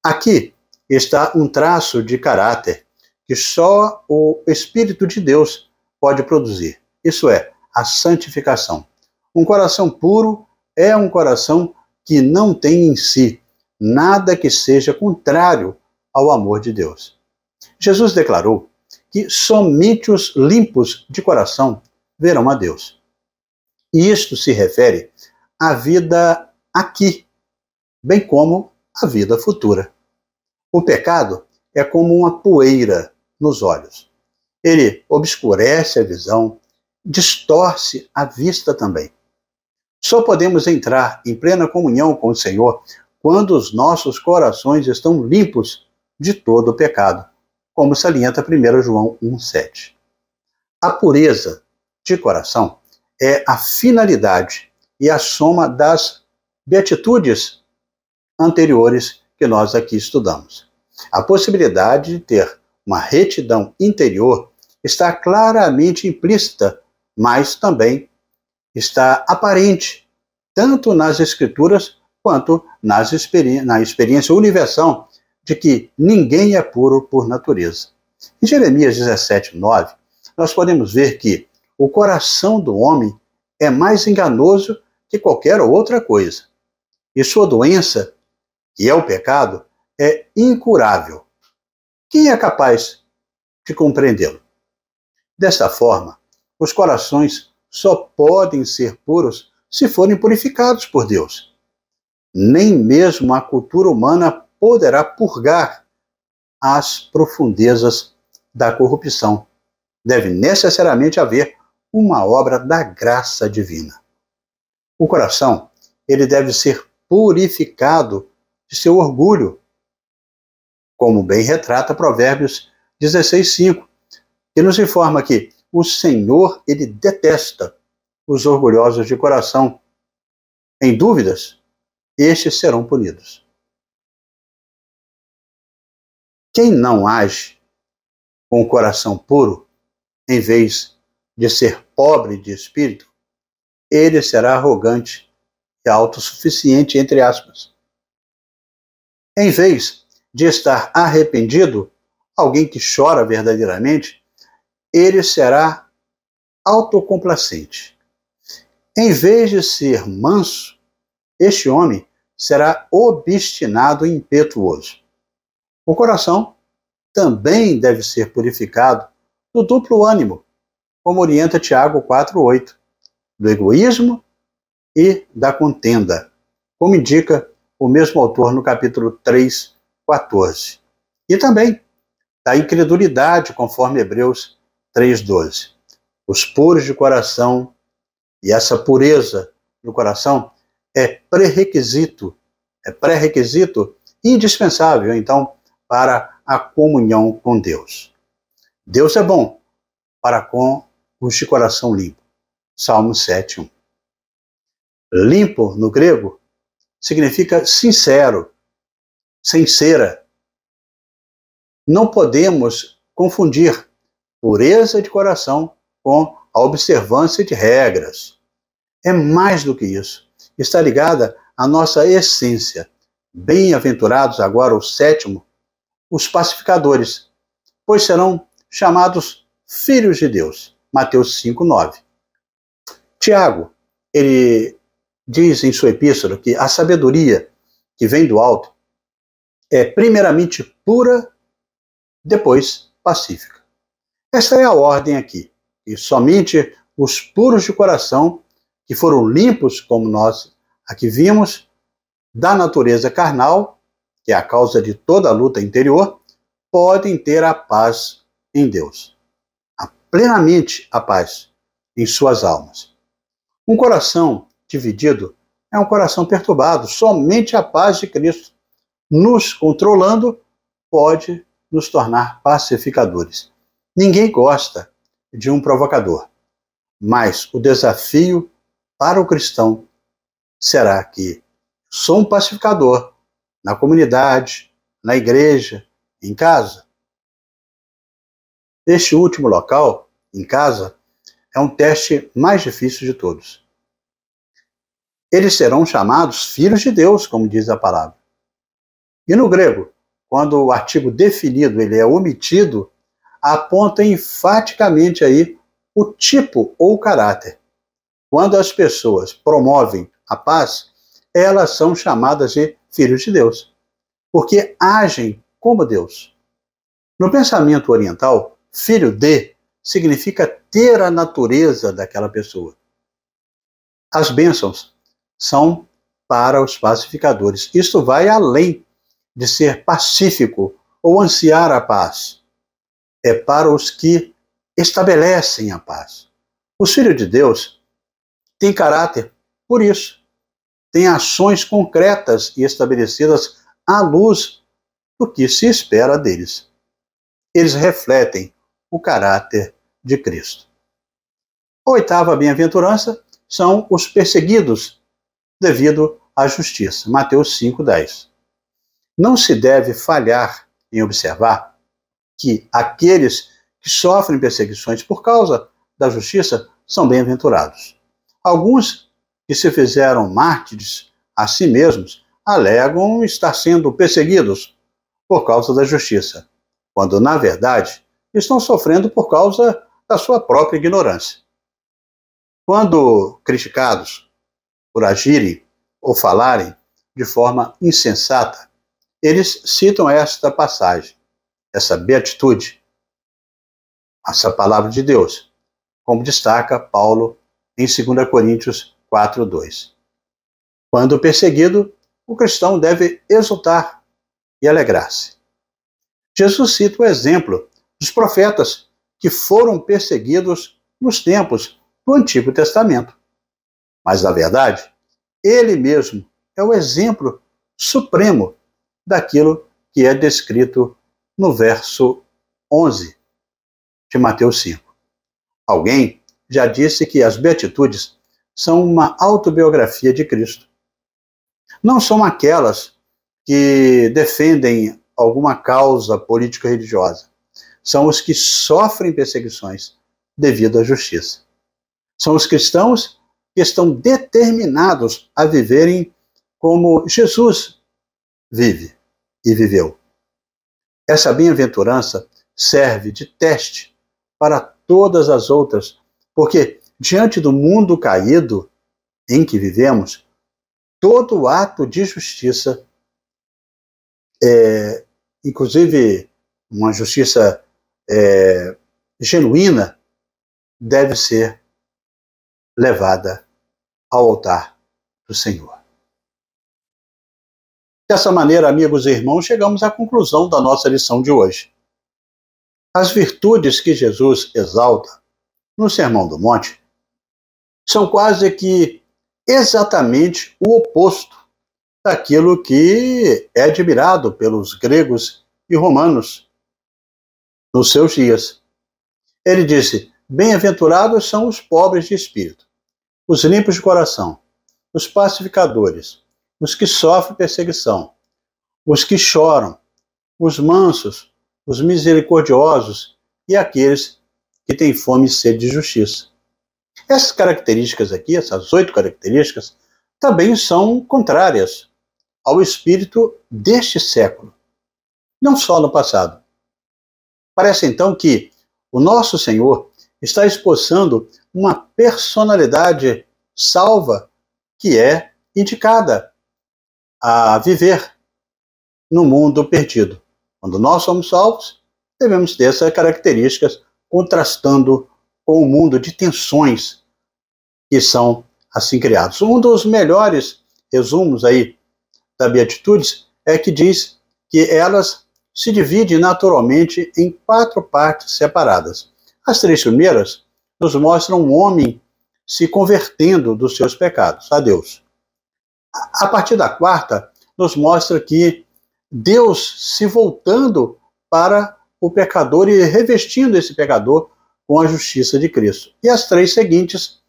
Aqui 0.00 0.54
está 0.88 1.32
um 1.34 1.48
traço 1.48 2.04
de 2.04 2.18
caráter 2.18 2.86
que 3.26 3.34
só 3.34 4.04
o 4.08 4.44
Espírito 4.46 5.08
de 5.08 5.20
Deus 5.20 5.68
pode 6.00 6.22
produzir. 6.22 6.80
Isso 7.02 7.28
é, 7.28 7.50
a 7.74 7.84
santificação. 7.84 8.86
Um 9.34 9.44
coração 9.44 9.90
puro 9.90 10.46
é 10.76 10.96
um 10.96 11.08
coração 11.08 11.74
que 12.04 12.22
não 12.22 12.54
tem 12.54 12.86
em 12.86 12.94
si 12.94 13.41
nada 13.84 14.36
que 14.36 14.48
seja 14.48 14.94
contrário 14.94 15.76
ao 16.14 16.30
amor 16.30 16.60
de 16.60 16.72
Deus. 16.72 17.18
Jesus 17.80 18.12
declarou 18.12 18.70
que 19.10 19.28
somente 19.28 20.08
os 20.08 20.34
limpos 20.36 21.04
de 21.10 21.20
coração 21.20 21.82
verão 22.16 22.48
a 22.48 22.54
Deus. 22.54 23.02
E 23.92 24.08
isto 24.08 24.36
se 24.36 24.52
refere 24.52 25.10
à 25.60 25.74
vida 25.74 26.48
aqui, 26.72 27.26
bem 28.00 28.24
como 28.24 28.70
à 28.94 29.04
vida 29.04 29.36
futura. 29.36 29.92
O 30.70 30.82
pecado 30.82 31.44
é 31.74 31.82
como 31.82 32.14
uma 32.14 32.38
poeira 32.38 33.12
nos 33.40 33.62
olhos. 33.62 34.08
Ele 34.62 35.04
obscurece 35.08 35.98
a 35.98 36.04
visão, 36.04 36.60
distorce 37.04 38.08
a 38.14 38.24
vista 38.24 38.72
também. 38.72 39.10
Só 40.00 40.22
podemos 40.22 40.68
entrar 40.68 41.20
em 41.26 41.34
plena 41.34 41.66
comunhão 41.66 42.14
com 42.14 42.28
o 42.28 42.36
Senhor 42.36 42.84
quando 43.22 43.56
os 43.56 43.72
nossos 43.72 44.18
corações 44.18 44.88
estão 44.88 45.24
limpos 45.24 45.86
de 46.18 46.34
todo 46.34 46.72
o 46.72 46.74
pecado, 46.74 47.24
como 47.72 47.94
salienta 47.94 48.44
1 48.46 48.82
João 48.82 49.16
1,7. 49.22 49.94
A 50.82 50.90
pureza 50.90 51.62
de 52.04 52.18
coração 52.18 52.78
é 53.20 53.44
a 53.46 53.56
finalidade 53.56 54.72
e 54.98 55.08
a 55.08 55.20
soma 55.20 55.68
das 55.68 56.22
beatitudes 56.66 57.62
anteriores 58.38 59.20
que 59.38 59.46
nós 59.46 59.76
aqui 59.76 59.96
estudamos. 59.96 60.68
A 61.12 61.22
possibilidade 61.22 62.14
de 62.14 62.20
ter 62.20 62.60
uma 62.84 62.98
retidão 62.98 63.72
interior 63.78 64.50
está 64.82 65.12
claramente 65.12 66.08
implícita, 66.08 66.80
mas 67.16 67.54
também 67.54 68.08
está 68.74 69.24
aparente, 69.28 70.08
tanto 70.52 70.92
nas 70.92 71.20
Escrituras 71.20 72.01
quanto 72.22 72.64
nas 72.82 73.12
experi 73.12 73.60
na 73.62 73.80
experiência 73.80 74.34
universal 74.34 75.08
de 75.44 75.56
que 75.56 75.90
ninguém 75.98 76.56
é 76.56 76.62
puro 76.62 77.02
por 77.02 77.28
natureza. 77.28 77.88
Em 78.40 78.46
Jeremias 78.46 78.96
17, 78.96 79.56
9, 79.56 79.94
nós 80.36 80.54
podemos 80.54 80.94
ver 80.94 81.18
que 81.18 81.48
o 81.76 81.88
coração 81.88 82.60
do 82.60 82.76
homem 82.76 83.18
é 83.58 83.68
mais 83.68 84.06
enganoso 84.06 84.80
que 85.08 85.18
qualquer 85.18 85.60
outra 85.60 86.00
coisa. 86.00 86.44
E 87.14 87.22
sua 87.24 87.46
doença, 87.46 88.14
que 88.74 88.88
é 88.88 88.94
o 88.94 89.04
pecado, 89.04 89.64
é 90.00 90.26
incurável. 90.36 91.26
Quem 92.08 92.30
é 92.30 92.36
capaz 92.36 93.00
de 93.66 93.74
compreendê-lo? 93.74 94.40
Desta 95.36 95.68
forma, 95.68 96.18
os 96.58 96.72
corações 96.72 97.50
só 97.68 97.96
podem 97.96 98.64
ser 98.64 98.96
puros 99.04 99.50
se 99.70 99.88
forem 99.88 100.16
purificados 100.16 100.86
por 100.86 101.06
Deus. 101.06 101.51
Nem 102.34 102.78
mesmo 102.78 103.34
a 103.34 103.40
cultura 103.40 103.88
humana 103.88 104.46
poderá 104.58 105.04
purgar 105.04 105.84
as 106.60 107.00
profundezas 107.00 108.14
da 108.54 108.72
corrupção. 108.72 109.46
Deve 110.04 110.30
necessariamente 110.30 111.18
haver 111.18 111.56
uma 111.92 112.24
obra 112.24 112.58
da 112.58 112.82
graça 112.82 113.50
divina. 113.50 114.00
O 114.98 115.06
coração, 115.06 115.70
ele 116.08 116.26
deve 116.26 116.52
ser 116.52 116.86
purificado 117.08 118.30
de 118.68 118.76
seu 118.76 118.96
orgulho, 118.96 119.60
como 120.96 121.22
bem 121.22 121.42
retrata 121.42 121.94
Provérbios 121.94 122.70
16:5, 123.00 123.86
que 124.54 124.62
nos 124.62 124.78
informa 124.78 125.22
que 125.22 125.52
o 125.72 125.82
Senhor, 125.82 126.62
ele 126.68 126.86
detesta 126.86 127.74
os 128.26 128.46
orgulhosos 128.46 129.06
de 129.06 129.16
coração. 129.16 129.80
Em 130.80 130.96
dúvidas, 130.96 131.61
estes 132.18 132.58
serão 132.58 132.84
punidos. 132.84 133.44
Quem 136.54 136.70
não 136.70 137.06
age 137.06 137.58
com 138.50 138.60
o 138.60 138.68
coração 138.68 139.16
puro, 139.16 139.66
em 140.28 140.38
vez 140.38 140.98
de 141.36 141.48
ser 141.48 141.82
pobre 141.96 142.36
de 142.36 142.52
espírito, 142.52 143.10
ele 143.90 144.20
será 144.22 144.54
arrogante 144.54 145.32
e 145.84 145.88
autossuficiente, 145.88 146.98
entre 146.98 147.20
aspas. 147.20 147.74
Em 149.36 149.50
vez 149.50 150.06
de 150.32 150.44
estar 150.44 150.90
arrependido, 150.94 151.90
alguém 152.36 152.68
que 152.68 152.78
chora 152.78 153.24
verdadeiramente, 153.24 154.22
ele 154.92 155.22
será 155.22 155.90
autocomplacente. 156.64 157.98
Em 158.96 159.12
vez 159.12 159.50
de 159.50 159.62
ser 159.62 160.06
manso, 160.06 160.71
este 161.44 161.68
homem 161.68 162.06
será 162.36 162.86
obstinado 162.90 164.06
e 164.06 164.14
impetuoso. 164.14 164.98
O 165.84 165.94
coração 165.94 166.56
também 167.12 167.78
deve 167.78 168.02
ser 168.02 168.32
purificado 168.32 169.06
do 169.54 169.62
duplo 169.62 170.04
ânimo, 170.04 170.44
como 171.04 171.20
orienta 171.20 171.58
Tiago 171.58 172.02
4:8, 172.02 172.76
do 173.38 173.50
egoísmo 173.50 174.24
e 174.96 175.26
da 175.34 175.52
contenda, 175.52 176.32
como 176.78 176.94
indica 176.94 177.50
o 177.78 177.88
mesmo 177.88 178.20
autor 178.20 178.52
no 178.52 178.62
capítulo 178.62 179.18
3:14. 179.24 180.78
E 181.28 181.36
também 181.36 181.80
da 182.44 182.56
incredulidade, 182.56 183.52
conforme 183.52 184.00
Hebreus 184.00 184.58
3:12. 184.94 185.72
Os 186.26 186.44
puros 186.44 186.84
de 186.84 186.94
coração 186.94 187.74
e 188.42 188.52
essa 188.52 188.78
pureza 188.78 189.52
no 189.82 189.92
coração 189.92 190.52
pré-requisito, 191.32 192.36
é 192.86 192.92
pré-requisito 192.92 193.96
indispensável, 194.22 195.14
então, 195.14 195.56
para 195.88 196.38
a 196.44 196.58
comunhão 196.58 197.32
com 197.32 197.58
Deus. 197.58 198.14
Deus 198.86 199.16
é 199.16 199.22
bom 199.22 199.58
para 200.20 200.42
com 200.42 200.86
os 201.18 201.34
de 201.34 201.46
coração 201.46 201.94
limpo. 201.94 202.22
Salmo 202.76 203.14
7:1. 203.14 203.70
Limpo 205.10 205.74
no 205.74 205.90
grego 205.90 206.38
significa 207.00 207.64
sincero, 207.64 208.52
sincera. 209.42 210.26
Não 211.88 212.10
podemos 212.10 213.00
confundir 213.14 213.88
pureza 214.38 215.00
de 215.00 215.08
coração 215.08 215.74
com 216.02 216.36
a 216.52 216.60
observância 216.60 217.42
de 217.42 217.54
regras. 217.54 218.38
É 219.02 219.14
mais 219.14 219.64
do 219.64 219.74
que 219.74 219.86
isso. 219.86 220.30
Está 220.62 220.80
ligada 220.80 221.36
à 221.56 221.66
nossa 221.66 222.06
essência. 222.06 222.88
Bem-aventurados 223.34 224.38
agora 224.38 224.76
o 224.76 224.80
sétimo, 224.80 225.44
os 226.08 226.28
pacificadores, 226.28 227.28
pois 227.84 228.04
serão 228.04 228.46
chamados 228.70 229.44
filhos 229.66 230.18
de 230.18 230.28
Deus. 230.28 230.76
Mateus 230.92 231.40
5, 231.40 231.64
9. 231.64 231.98
Tiago, 233.18 233.72
ele 234.14 234.78
diz 235.26 235.64
em 235.64 235.72
sua 235.72 235.90
epístola 235.90 236.38
que 236.38 236.54
a 236.54 236.68
sabedoria 236.68 237.50
que 237.96 238.06
vem 238.06 238.28
do 238.28 238.38
alto 238.38 238.72
é 239.68 239.84
primeiramente 239.84 240.62
pura, 240.84 241.28
depois 242.24 242.92
pacífica. 243.02 243.62
Esta 244.32 244.60
é 244.60 244.64
a 244.64 244.72
ordem 244.72 245.16
aqui. 245.16 245.50
E 245.84 245.96
somente 245.96 246.72
os 246.96 247.20
puros 247.20 247.64
de 247.64 247.72
coração, 247.72 248.44
que 248.86 248.94
foram 248.94 249.26
limpos, 249.26 249.80
como 249.80 250.08
nós 250.08 250.51
aqui 250.92 251.08
vimos, 251.08 251.68
da 252.34 252.54
natureza 252.54 253.10
carnal, 253.10 253.80
que 254.22 254.32
é 254.32 254.34
a 254.34 254.42
causa 254.42 254.80
de 254.80 254.94
toda 254.94 255.28
a 255.28 255.32
luta 255.32 255.60
interior, 255.60 256.20
podem 256.70 257.18
ter 257.18 257.42
a 257.42 257.52
paz 257.52 258.22
em 258.54 258.68
Deus. 258.68 259.16
A 259.78 259.88
plenamente 260.10 260.86
a 260.90 261.00
paz 261.00 261.50
em 261.96 262.06
suas 262.06 262.44
almas. 262.44 262.94
Um 263.66 263.76
coração 263.76 264.46
dividido 264.68 265.34
é 265.72 265.78
um 265.78 265.84
coração 265.84 266.24
perturbado. 266.26 266.86
Somente 266.86 267.56
a 267.56 267.62
paz 267.62 267.98
de 267.98 268.06
Cristo, 268.06 268.52
nos 269.10 269.52
controlando, 269.52 270.40
pode 270.90 271.44
nos 271.70 271.88
tornar 271.88 272.42
pacificadores. 272.42 273.50
Ninguém 273.96 274.30
gosta 274.30 274.90
de 275.32 275.50
um 275.50 275.60
provocador, 275.60 276.28
mas 277.00 277.48
o 277.52 277.58
desafio 277.58 278.50
para 278.98 279.20
o 279.20 279.26
cristão 279.26 279.86
será 280.62 281.02
que 281.02 281.42
sou 281.90 282.20
um 282.20 282.24
pacificador 282.24 283.12
na 283.64 283.74
comunidade, 283.74 284.72
na 285.02 285.16
igreja, 285.16 285.84
em 286.22 286.34
casa. 286.34 286.86
Este 288.86 289.16
último 289.16 289.48
local, 289.48 290.08
em 290.32 290.44
casa, 290.44 290.96
é 291.54 291.58
um 291.58 291.68
teste 291.68 292.30
mais 292.34 292.62
difícil 292.62 293.06
de 293.06 293.12
todos. 293.12 293.66
Eles 295.32 295.56
serão 295.56 295.84
chamados 295.84 296.54
filhos 296.54 296.80
de 296.80 296.92
Deus, 296.92 297.26
como 297.26 297.48
diz 297.48 297.68
a 297.68 297.76
palavra. 297.76 298.16
E 299.26 299.34
no 299.34 299.48
grego, 299.48 299.92
quando 300.28 300.64
o 300.64 300.70
artigo 300.70 301.10
definido 301.10 301.80
ele 301.80 301.98
é 301.98 302.06
omitido, 302.06 302.90
aponta 303.40 304.04
enfaticamente 304.04 305.24
aí 305.24 305.58
o 305.94 306.12
tipo 306.12 306.74
ou 306.78 306.98
caráter. 306.98 307.58
Quando 308.30 308.56
as 308.56 308.72
pessoas 308.72 309.32
promovem 309.32 310.10
a 310.32 310.36
paz, 310.36 310.90
elas 311.34 311.76
são 311.76 311.94
chamadas 311.94 312.52
de 312.52 312.76
filhos 312.90 313.22
de 313.22 313.32
Deus, 313.32 313.74
porque 314.32 314.76
agem 314.80 315.42
como 315.60 315.84
Deus. 315.84 316.36
No 317.18 317.30
pensamento 317.30 317.92
oriental, 317.92 318.58
filho 318.72 319.12
de 319.12 319.54
significa 319.82 320.46
ter 320.70 321.00
a 321.02 321.10
natureza 321.10 321.92
daquela 321.92 322.28
pessoa. 322.28 322.74
As 324.12 324.30
bênçãos 324.30 324.94
são 325.38 325.88
para 326.28 326.62
os 326.62 326.78
pacificadores. 326.78 327.70
Isto 327.74 328.04
vai 328.04 328.28
além 328.28 328.84
de 329.36 329.46
ser 329.46 329.84
pacífico 329.84 330.74
ou 331.02 331.20
ansiar 331.20 331.70
a 331.72 331.80
paz. 331.80 332.42
É 333.24 333.34
para 333.34 333.72
os 333.72 333.90
que 333.90 334.34
estabelecem 334.76 335.72
a 335.72 335.78
paz. 335.78 336.28
Os 336.78 336.94
filhos 336.94 337.16
de 337.16 337.26
Deus 337.26 337.82
têm 338.58 338.72
caráter 338.72 339.32
por 339.68 339.82
isso. 339.82 340.21
Têm 340.92 341.06
ações 341.06 341.64
concretas 341.64 342.52
e 342.56 342.62
estabelecidas 342.62 343.62
à 343.86 344.00
luz 344.00 344.62
do 345.18 345.30
que 345.30 345.48
se 345.48 345.66
espera 345.66 346.18
deles. 346.18 346.70
Eles 347.54 347.74
refletem 347.74 348.52
o 348.90 349.00
caráter 349.00 349.74
de 350.04 350.18
Cristo. 350.18 350.66
A 351.86 351.92
oitava 351.92 352.36
bem-aventurança 352.36 353.22
são 353.48 353.86
os 353.90 354.06
perseguidos 354.06 355.02
devido 355.60 356.20
à 356.36 356.46
justiça. 356.46 357.10
Mateus 357.10 357.58
5:10. 357.58 358.28
Não 359.16 359.36
se 359.36 359.54
deve 359.54 359.94
falhar 359.94 360.68
em 360.92 361.02
observar 361.02 361.78
que 362.38 362.68
aqueles 362.72 363.50
que 363.80 363.90
sofrem 363.90 364.38
perseguições 364.38 365.02
por 365.02 365.22
causa 365.22 365.68
da 365.98 366.08
justiça 366.10 366.68
são 366.86 367.08
bem-aventurados. 367.08 367.98
Alguns 368.42 369.11
que 369.52 369.58
se 369.58 369.70
fizeram 369.70 370.30
mártires 370.32 371.12
a 371.36 371.46
si 371.46 371.66
mesmos 371.66 372.24
alegam 372.42 373.22
estar 373.22 373.52
sendo 373.52 373.92
perseguidos 373.92 374.74
por 375.28 375.44
causa 375.44 375.74
da 375.74 375.84
justiça, 375.84 376.48
quando 376.94 377.20
na 377.20 377.36
verdade 377.36 378.02
estão 378.32 378.58
sofrendo 378.58 379.10
por 379.10 379.28
causa 379.28 379.86
da 380.08 380.16
sua 380.16 380.40
própria 380.40 380.78
ignorância. 380.78 381.40
Quando 382.66 383.42
criticados 383.44 384.26
por 384.90 385.04
agirem 385.04 385.62
ou 386.00 386.14
falarem 386.14 386.74
de 387.14 387.26
forma 387.26 387.76
insensata, 387.78 388.70
eles 389.22 389.64
citam 389.66 390.08
esta 390.08 390.50
passagem, 390.50 391.14
essa 391.74 391.94
beatitude 391.94 392.82
essa 394.26 394.50
palavra 394.50 394.90
de 394.90 395.02
Deus, 395.02 395.52
como 396.06 396.22
destaca 396.22 396.80
Paulo 396.80 397.36
em 397.76 397.84
2 397.84 398.30
Coríntios 398.30 398.96
4:2. 399.12 399.94
Quando 400.90 401.18
perseguido, 401.18 401.92
o 402.26 402.34
cristão 402.34 402.78
deve 402.78 403.20
exultar 403.28 404.02
e 404.62 404.66
alegrar-se. 404.66 405.36
Jesus 406.36 406.76
cita 406.76 407.02
o 407.02 407.04
exemplo 407.04 407.68
dos 408.00 408.10
profetas 408.10 408.88
que 409.18 409.28
foram 409.28 409.78
perseguidos 409.78 410.80
nos 410.98 411.22
tempos 411.22 411.78
do 412.06 412.14
Antigo 412.14 412.52
Testamento. 412.52 413.14
Mas, 414.04 414.22
na 414.22 414.32
verdade, 414.32 414.90
ele 415.44 415.76
mesmo 415.76 416.26
é 416.56 416.62
o 416.62 416.72
exemplo 416.72 417.42
supremo 417.76 418.56
daquilo 419.06 419.68
que 419.92 420.06
é 420.06 420.14
descrito 420.14 420.96
no 421.36 421.52
verso 421.52 422.22
11 422.72 423.16
de 424.10 424.18
Mateus 424.18 424.60
5. 424.62 424.94
Alguém 425.66 426.22
já 426.48 426.66
disse 426.66 427.06
que 427.06 427.22
as 427.22 427.36
Beatitudes 427.36 428.18
são 428.54 428.84
uma 428.84 429.16
autobiografia 429.18 430.12
de 430.12 430.24
Cristo. 430.24 430.68
Não 431.82 432.00
são 432.00 432.22
aquelas 432.22 432.94
que 433.44 434.08
defendem 434.10 435.00
alguma 435.16 435.56
causa 435.56 436.18
político-religiosa. 436.18 437.26
São 437.82 438.06
os 438.06 438.20
que 438.20 438.34
sofrem 438.34 439.12
perseguições 439.12 439.96
devido 440.36 440.78
à 440.78 440.84
justiça. 440.84 441.40
São 442.18 442.34
os 442.34 442.46
cristãos 442.46 443.20
que 443.54 443.60
estão 443.60 443.90
determinados 443.90 445.30
a 445.34 445.44
viverem 445.44 446.14
como 446.58 447.08
Jesus 447.08 447.80
vive 448.50 448.94
e 449.44 449.54
viveu. 449.54 449.98
Essa 451.08 451.32
bem-aventurança 451.32 452.28
serve 452.54 453.10
de 453.10 453.26
teste 453.26 453.96
para 454.38 454.60
todas 454.60 455.28
as 455.28 455.50
outras, 455.50 455.98
porque 456.34 456.80
diante 457.02 457.40
do 457.40 457.52
mundo 457.52 457.98
caído 457.98 458.70
em 459.28 459.44
que 459.44 459.58
vivemos, 459.58 460.24
todo 461.00 461.48
ato 461.48 461.84
de 461.84 462.04
justiça, 462.04 462.86
é, 464.40 465.04
inclusive 465.44 466.30
uma 466.70 466.92
justiça 466.92 467.64
é, 468.08 468.76
genuína, 469.20 469.98
deve 470.80 471.16
ser 471.16 471.60
levada 472.78 473.44
ao 474.08 474.30
altar 474.30 474.78
do 475.26 475.34
Senhor. 475.34 475.76
Dessa 478.08 478.30
maneira, 478.30 478.68
amigos 478.68 479.06
e 479.06 479.10
irmãos, 479.10 479.44
chegamos 479.44 479.82
à 479.82 479.90
conclusão 479.90 480.48
da 480.48 480.60
nossa 480.60 480.88
lição 480.88 481.20
de 481.20 481.32
hoje. 481.32 481.74
As 482.94 483.10
virtudes 483.10 483.80
que 483.80 483.92
Jesus 483.92 484.52
exalta 484.54 485.20
no 485.76 485.90
Sermão 485.90 486.28
do 486.28 486.38
Monte 486.38 486.81
são 487.88 488.06
quase 488.06 488.50
que 488.50 489.02
exatamente 489.46 490.56
o 490.60 490.76
oposto 490.76 491.36
daquilo 492.04 492.62
que 492.62 493.48
é 493.54 493.62
admirado 493.62 494.32
pelos 494.32 494.74
gregos 494.74 495.44
e 495.68 495.76
romanos 495.76 496.48
nos 497.72 497.90
seus 497.90 498.14
dias. 498.14 498.60
Ele 499.44 499.64
disse: 499.64 500.12
Bem-aventurados 500.28 501.28
são 501.28 501.46
os 501.46 501.60
pobres 501.60 502.06
de 502.06 502.14
espírito, 502.14 502.66
os 503.26 503.44
limpos 503.44 503.76
de 503.76 503.82
coração, 503.82 504.38
os 504.92 505.06
pacificadores, 505.06 506.22
os 506.60 506.74
que 506.74 506.86
sofrem 506.86 507.36
perseguição, 507.36 508.12
os 508.84 509.04
que 509.04 509.16
choram, 509.16 509.78
os 510.38 510.58
mansos, 510.58 511.32
os 511.66 511.80
misericordiosos 511.80 513.16
e 513.48 513.56
aqueles 513.56 514.20
que 514.64 514.74
têm 514.74 514.94
fome 514.94 515.26
e 515.26 515.30
sede 515.30 515.58
de 515.58 515.68
justiça. 515.68 516.31
Essas 517.08 517.32
características 517.32 518.12
aqui, 518.12 518.36
essas 518.36 518.72
oito 518.72 518.92
características, 518.92 519.76
também 520.20 520.54
são 520.56 521.04
contrárias 521.04 521.90
ao 522.44 522.60
espírito 522.60 523.36
deste 523.50 523.98
século, 523.98 524.54
não 525.40 525.56
só 525.56 525.80
no 525.80 525.90
passado. 525.90 526.42
Parece 527.54 527.86
então 527.86 528.14
que 528.14 528.50
o 528.90 529.00
nosso 529.00 529.38
Senhor 529.38 529.90
está 530.20 530.46
esboçando 530.46 531.28
uma 531.52 531.74
personalidade 531.74 533.26
salva 533.54 534.30
que 534.78 534.98
é 534.98 535.32
indicada 535.54 536.32
a 537.20 537.58
viver 537.58 538.12
no 539.10 539.24
mundo 539.24 539.68
perdido. 539.68 540.20
Quando 540.60 540.78
nós 540.78 541.02
somos 541.02 541.28
salvos, 541.28 541.82
devemos 542.20 542.56
ter 542.56 542.64
essas 542.64 542.92
características 542.92 543.82
contrastando 544.08 545.08
com 545.52 545.64
o 545.64 545.68
mundo 545.68 546.00
de 546.00 546.12
tensões 546.12 547.02
que 547.90 548.00
são 548.00 548.42
assim 548.74 548.98
criados. 548.98 549.42
Um 549.42 549.60
dos 549.60 549.84
melhores 549.84 550.60
resumos 550.90 551.44
aí 551.44 551.76
da 552.40 552.48
Beatitudes 552.48 553.26
é 553.44 553.58
que 553.58 553.70
diz 553.70 554.16
que 554.48 554.60
elas 554.70 555.26
se 555.54 555.70
dividem 555.70 556.18
naturalmente 556.18 557.12
em 557.18 557.30
quatro 557.44 557.82
partes 557.82 558.34
separadas. 558.34 559.10
As 559.46 559.60
três 559.60 559.82
primeiras 559.82 560.42
nos 560.80 560.94
mostram 560.94 561.42
um 561.42 561.52
homem 561.52 562.00
se 562.46 562.66
convertendo 562.66 563.54
dos 563.54 563.76
seus 563.76 563.94
pecados 563.94 564.50
a 564.50 564.58
Deus. 564.58 565.02
A 566.14 566.28
partir 566.28 566.56
da 566.56 566.70
quarta, 566.70 567.30
nos 567.58 567.76
mostra 567.76 568.18
que 568.18 568.64
Deus 569.10 569.96
se 569.96 570.06
voltando 570.06 570.98
para 571.28 571.76
o 572.00 572.10
pecador 572.10 572.70
e 572.70 572.82
revestindo 572.84 573.58
esse 573.58 573.74
pecador 573.74 574.31
com 574.72 574.80
a 574.80 574.86
justiça 574.86 575.38
de 575.38 575.50
Cristo. 575.50 575.94
E 576.02 576.08
as 576.08 576.26
três 576.26 576.54
seguintes 576.54 577.20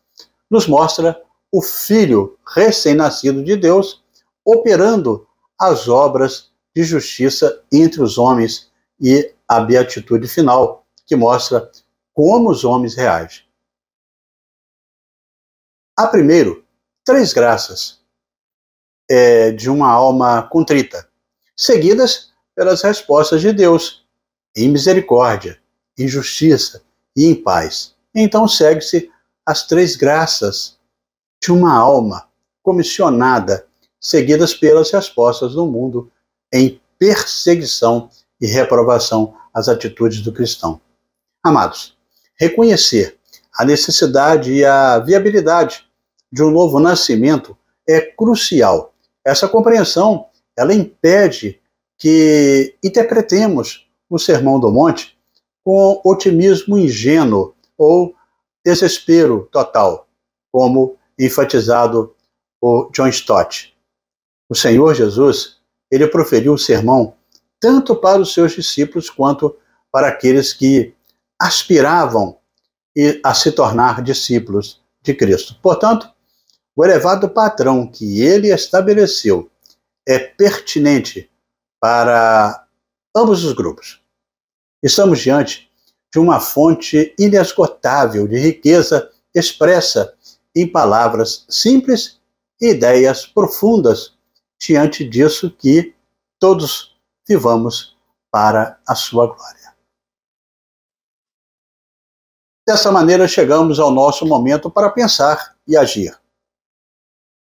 nos 0.50 0.66
mostra 0.66 1.22
o 1.52 1.62
filho 1.62 2.39
recém-nascido 2.56 3.44
de 3.44 3.58
Deus 3.58 4.02
operando 4.46 5.28
as 5.60 5.89
obras 5.89 6.54
de 6.74 6.86
justiça 6.86 7.62
entre 7.70 8.02
os 8.02 8.18
homens 8.18 8.72
e 8.98 9.36
a 9.46 9.60
beatitude 9.60 10.26
final, 10.26 10.88
que 11.06 11.18
mostra 11.18 11.70
como 12.14 12.50
os 12.50 12.64
homens 12.64 12.96
reagem. 12.96 13.44
Há 15.98 16.08
primeiro 16.08 16.64
três 17.04 17.34
graças 17.34 18.00
é, 19.12 19.52
de 19.52 19.70
uma 19.70 19.91
alma 19.91 20.44
contrita, 20.44 21.10
seguidas 21.58 22.32
pelas 22.56 22.82
respostas 22.82 23.41
de 23.41 23.52
Deus 23.52 24.08
em 24.56 24.70
misericórdia, 24.70 25.62
em 26.00 26.08
justiça 26.08 26.82
e 27.16 27.26
em 27.26 27.36
paz. 27.36 27.93
Então 28.14 28.47
segue-se 28.47 29.09
as 29.45 29.66
três 29.68 29.95
graças 29.95 30.78
de 31.41 31.51
uma 31.51 31.74
alma 31.76 32.28
comissionada, 32.61 33.66
seguidas 33.99 34.53
pelas 34.53 34.91
respostas 34.91 35.53
do 35.53 35.66
mundo 35.66 36.11
em 36.51 36.80
perseguição 36.97 38.09
e 38.39 38.47
reprovação 38.47 39.36
às 39.53 39.68
atitudes 39.68 40.22
do 40.22 40.32
cristão. 40.32 40.80
Amados, 41.43 41.97
reconhecer 42.39 43.18
a 43.57 43.66
necessidade 43.66 44.53
e 44.53 44.66
a 44.66 44.99
viabilidade 44.99 45.86
de 46.32 46.41
um 46.41 46.49
novo 46.49 46.80
nascimento 46.80 47.55
é 47.88 48.01
crucial. 48.01 48.93
Essa 49.26 49.47
compreensão, 49.47 50.28
ela 50.57 50.74
impede 50.74 51.59
que 51.97 52.76
interpretemos 52.84 53.88
o 54.09 54.18
Sermão 54.18 54.59
do 54.59 54.72
Monte 54.72 55.18
com 55.64 56.01
otimismo 56.03 56.78
ingênuo 56.78 57.55
ou 57.78 58.16
desespero 58.66 59.47
total, 59.51 60.07
como 60.51 60.97
enfatizado 61.20 62.16
por 62.59 62.91
John 62.91 63.07
Stott. 63.07 63.76
O 64.49 64.55
Senhor 64.55 64.93
Jesus, 64.93 65.57
ele 65.91 66.07
proferiu 66.07 66.53
o 66.53 66.57
sermão 66.57 67.16
tanto 67.59 67.95
para 67.95 68.22
os 68.22 68.34
seus 68.34 68.51
discípulos 68.51 69.09
quanto 69.09 69.55
para 69.91 70.09
aqueles 70.09 70.53
que 70.53 70.93
aspiravam 71.39 72.38
a 73.24 73.34
se 73.34 73.51
tornar 73.51 74.01
discípulos 74.03 74.82
de 75.01 75.14
Cristo. 75.14 75.57
Portanto, 75.61 76.11
o 76.76 76.84
elevado 76.84 77.30
padrão 77.30 77.88
que 77.88 78.22
ele 78.22 78.49
estabeleceu 78.49 79.49
é 80.07 80.20
pertinente 80.20 81.30
para 81.80 82.66
ambos 83.16 83.43
os 83.43 83.53
grupos. 83.53 84.03
Estamos 84.84 85.20
diante 85.22 85.72
de 86.12 86.20
uma 86.20 86.42
fonte 86.42 87.16
inesgotável 87.18 88.28
de 88.28 88.38
riqueza 88.38 89.10
expressa 89.34 90.14
em 90.54 90.70
palavras 90.70 91.46
simples 91.50 92.20
e 92.60 92.72
ideias 92.72 93.26
profundas 93.26 94.14
diante 94.60 95.08
disso 95.08 95.50
que 95.50 95.96
todos 96.38 97.00
vivamos 97.26 97.96
para 98.30 98.78
a 98.86 98.94
sua 98.94 99.26
glória. 99.28 99.74
Dessa 102.68 102.92
maneira, 102.92 103.26
chegamos 103.26 103.80
ao 103.80 103.90
nosso 103.90 104.26
momento 104.26 104.70
para 104.70 104.90
pensar 104.90 105.56
e 105.66 105.78
agir. 105.78 106.18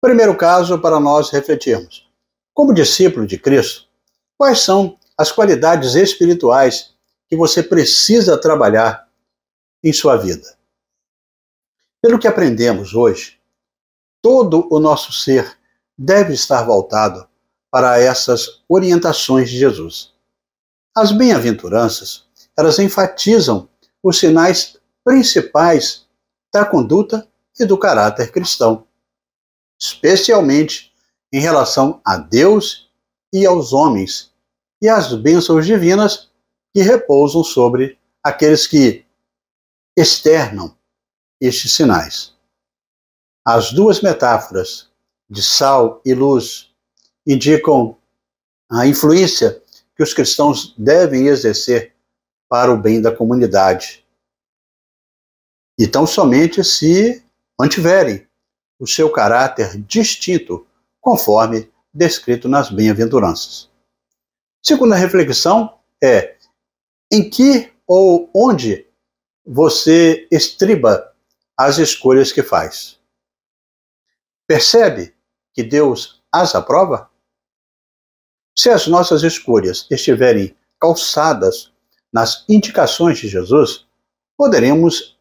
Primeiro 0.01 0.37
caso 0.37 0.79
para 0.79 1.01
nós 1.01 1.31
refletirmos. 1.31 2.07
Como 2.55 2.75
discípulo 2.75 3.27
de 3.27 3.39
Cristo, 3.39 3.87
quais 4.39 4.61
são 4.61 4.99
as 5.17 5.33
qualidades 5.33 5.95
espirituais 5.95 6.95
que 7.31 7.37
você 7.37 7.63
precisa 7.63 8.37
trabalhar 8.37 9.09
em 9.83 9.93
sua 9.93 10.17
vida? 10.17 10.59
Pelo 12.03 12.19
que 12.19 12.27
aprendemos 12.27 12.95
hoje, 12.95 13.39
todo 14.21 14.67
o 14.71 14.81
nosso 14.81 15.13
ser 15.13 15.57
deve 15.97 16.35
estar 16.35 16.63
voltado 16.65 17.27
para 17.71 17.99
essas 18.01 18.63
orientações 18.69 19.49
de 19.49 19.57
Jesus. 19.57 20.13
As 20.95 21.13
bem-aventuranças, 21.13 22.27
elas 22.59 22.79
enfatizam 22.79 23.69
os 24.03 24.19
sinais 24.19 24.77
principais 25.05 26.07
da 26.53 26.65
conduta 26.65 27.27
e 27.59 27.65
do 27.65 27.79
caráter 27.79 28.33
cristão 28.33 28.87
especialmente 29.81 30.93
em 31.33 31.41
relação 31.41 32.01
a 32.05 32.19
Deus 32.19 32.91
e 33.33 33.47
aos 33.47 33.73
homens, 33.73 34.31
e 34.83 34.89
as 34.89 35.15
bênçãos 35.15 35.65
divinas 35.65 36.30
que 36.73 36.83
repousam 36.83 37.43
sobre 37.43 37.99
aqueles 38.23 38.67
que 38.67 39.05
externam 39.97 40.77
estes 41.41 41.73
sinais. 41.73 42.35
As 43.45 43.73
duas 43.73 44.01
metáforas 44.01 44.89
de 45.29 45.43
sal 45.43 46.01
e 46.05 46.15
luz 46.15 46.73
indicam 47.27 47.97
a 48.71 48.87
influência 48.87 49.63
que 49.97 50.03
os 50.03 50.15
cristãos 50.15 50.75
devem 50.77 51.27
exercer 51.27 51.95
para 52.49 52.73
o 52.73 52.77
bem 52.77 53.01
da 53.01 53.15
comunidade. 53.15 54.05
E 55.79 55.87
tão 55.87 56.07
somente 56.07 56.63
se 56.65 57.25
mantiverem 57.59 58.27
o 58.79 58.87
seu 58.87 59.11
caráter 59.11 59.81
distinto, 59.83 60.67
conforme 61.01 61.71
descrito 61.93 62.49
nas 62.49 62.71
bem-aventuranças. 62.71 63.69
Segunda 64.63 64.97
reflexão 64.97 65.79
é: 66.03 66.37
em 67.11 67.29
que 67.29 67.73
ou 67.87 68.31
onde 68.35 68.87
você 69.45 70.29
estriba 70.31 71.15
as 71.57 71.79
escolhas 71.79 72.33
que 72.33 72.43
faz? 72.43 72.99
Percebe 74.47 75.15
que 75.53 75.63
Deus 75.63 76.23
as 76.33 76.55
aprova? 76.55 77.11
Se 78.57 78.71
as 78.71 78.87
nossas 78.87 79.23
escolhas 79.23 79.87
estiverem 79.91 80.57
calçadas 80.79 81.73
nas 82.13 82.45
indicações 82.49 83.19
de 83.19 83.29
Jesus, 83.29 83.87
poderemos, 84.37 85.19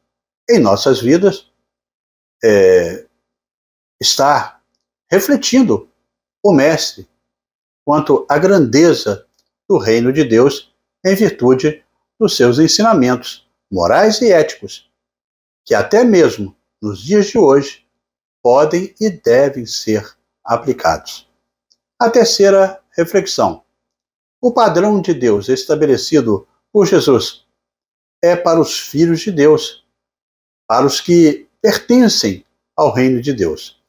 em 0.49 0.59
nossas 0.59 1.01
vidas, 1.01 1.49
é, 2.43 3.05
estar 3.99 4.63
refletindo 5.11 5.89
o 6.43 6.53
Mestre 6.53 7.07
quanto 7.85 8.25
à 8.29 8.37
grandeza 8.37 9.27
do 9.67 9.77
reino 9.77 10.13
de 10.13 10.23
Deus 10.23 10.68
em 11.05 11.15
virtude 11.15 11.83
dos 12.19 12.35
seus 12.35 12.59
ensinamentos 12.59 13.47
morais 13.71 14.21
e 14.21 14.31
éticos, 14.31 14.89
que 15.65 15.73
até 15.73 16.03
mesmo 16.03 16.55
nos 16.81 17.01
dias 17.01 17.27
de 17.27 17.37
hoje 17.37 17.85
podem 18.41 18.93
e 18.99 19.09
devem 19.09 19.65
ser 19.65 20.17
aplicados. 20.43 21.29
A 21.99 22.09
terceira 22.09 22.81
reflexão. 22.91 23.63
O 24.41 24.53
padrão 24.53 25.01
de 25.01 25.13
Deus 25.13 25.49
estabelecido 25.49 26.47
por 26.71 26.85
Jesus 26.85 27.45
é 28.21 28.35
para 28.35 28.59
os 28.59 28.79
filhos 28.79 29.21
de 29.21 29.31
Deus, 29.31 29.85
para 30.67 30.85
os 30.85 31.01
que 31.01 31.47
pertencem 31.61 32.45
ao 32.75 32.93
reino 32.93 33.21
de 33.21 33.33
Deus 33.33 33.79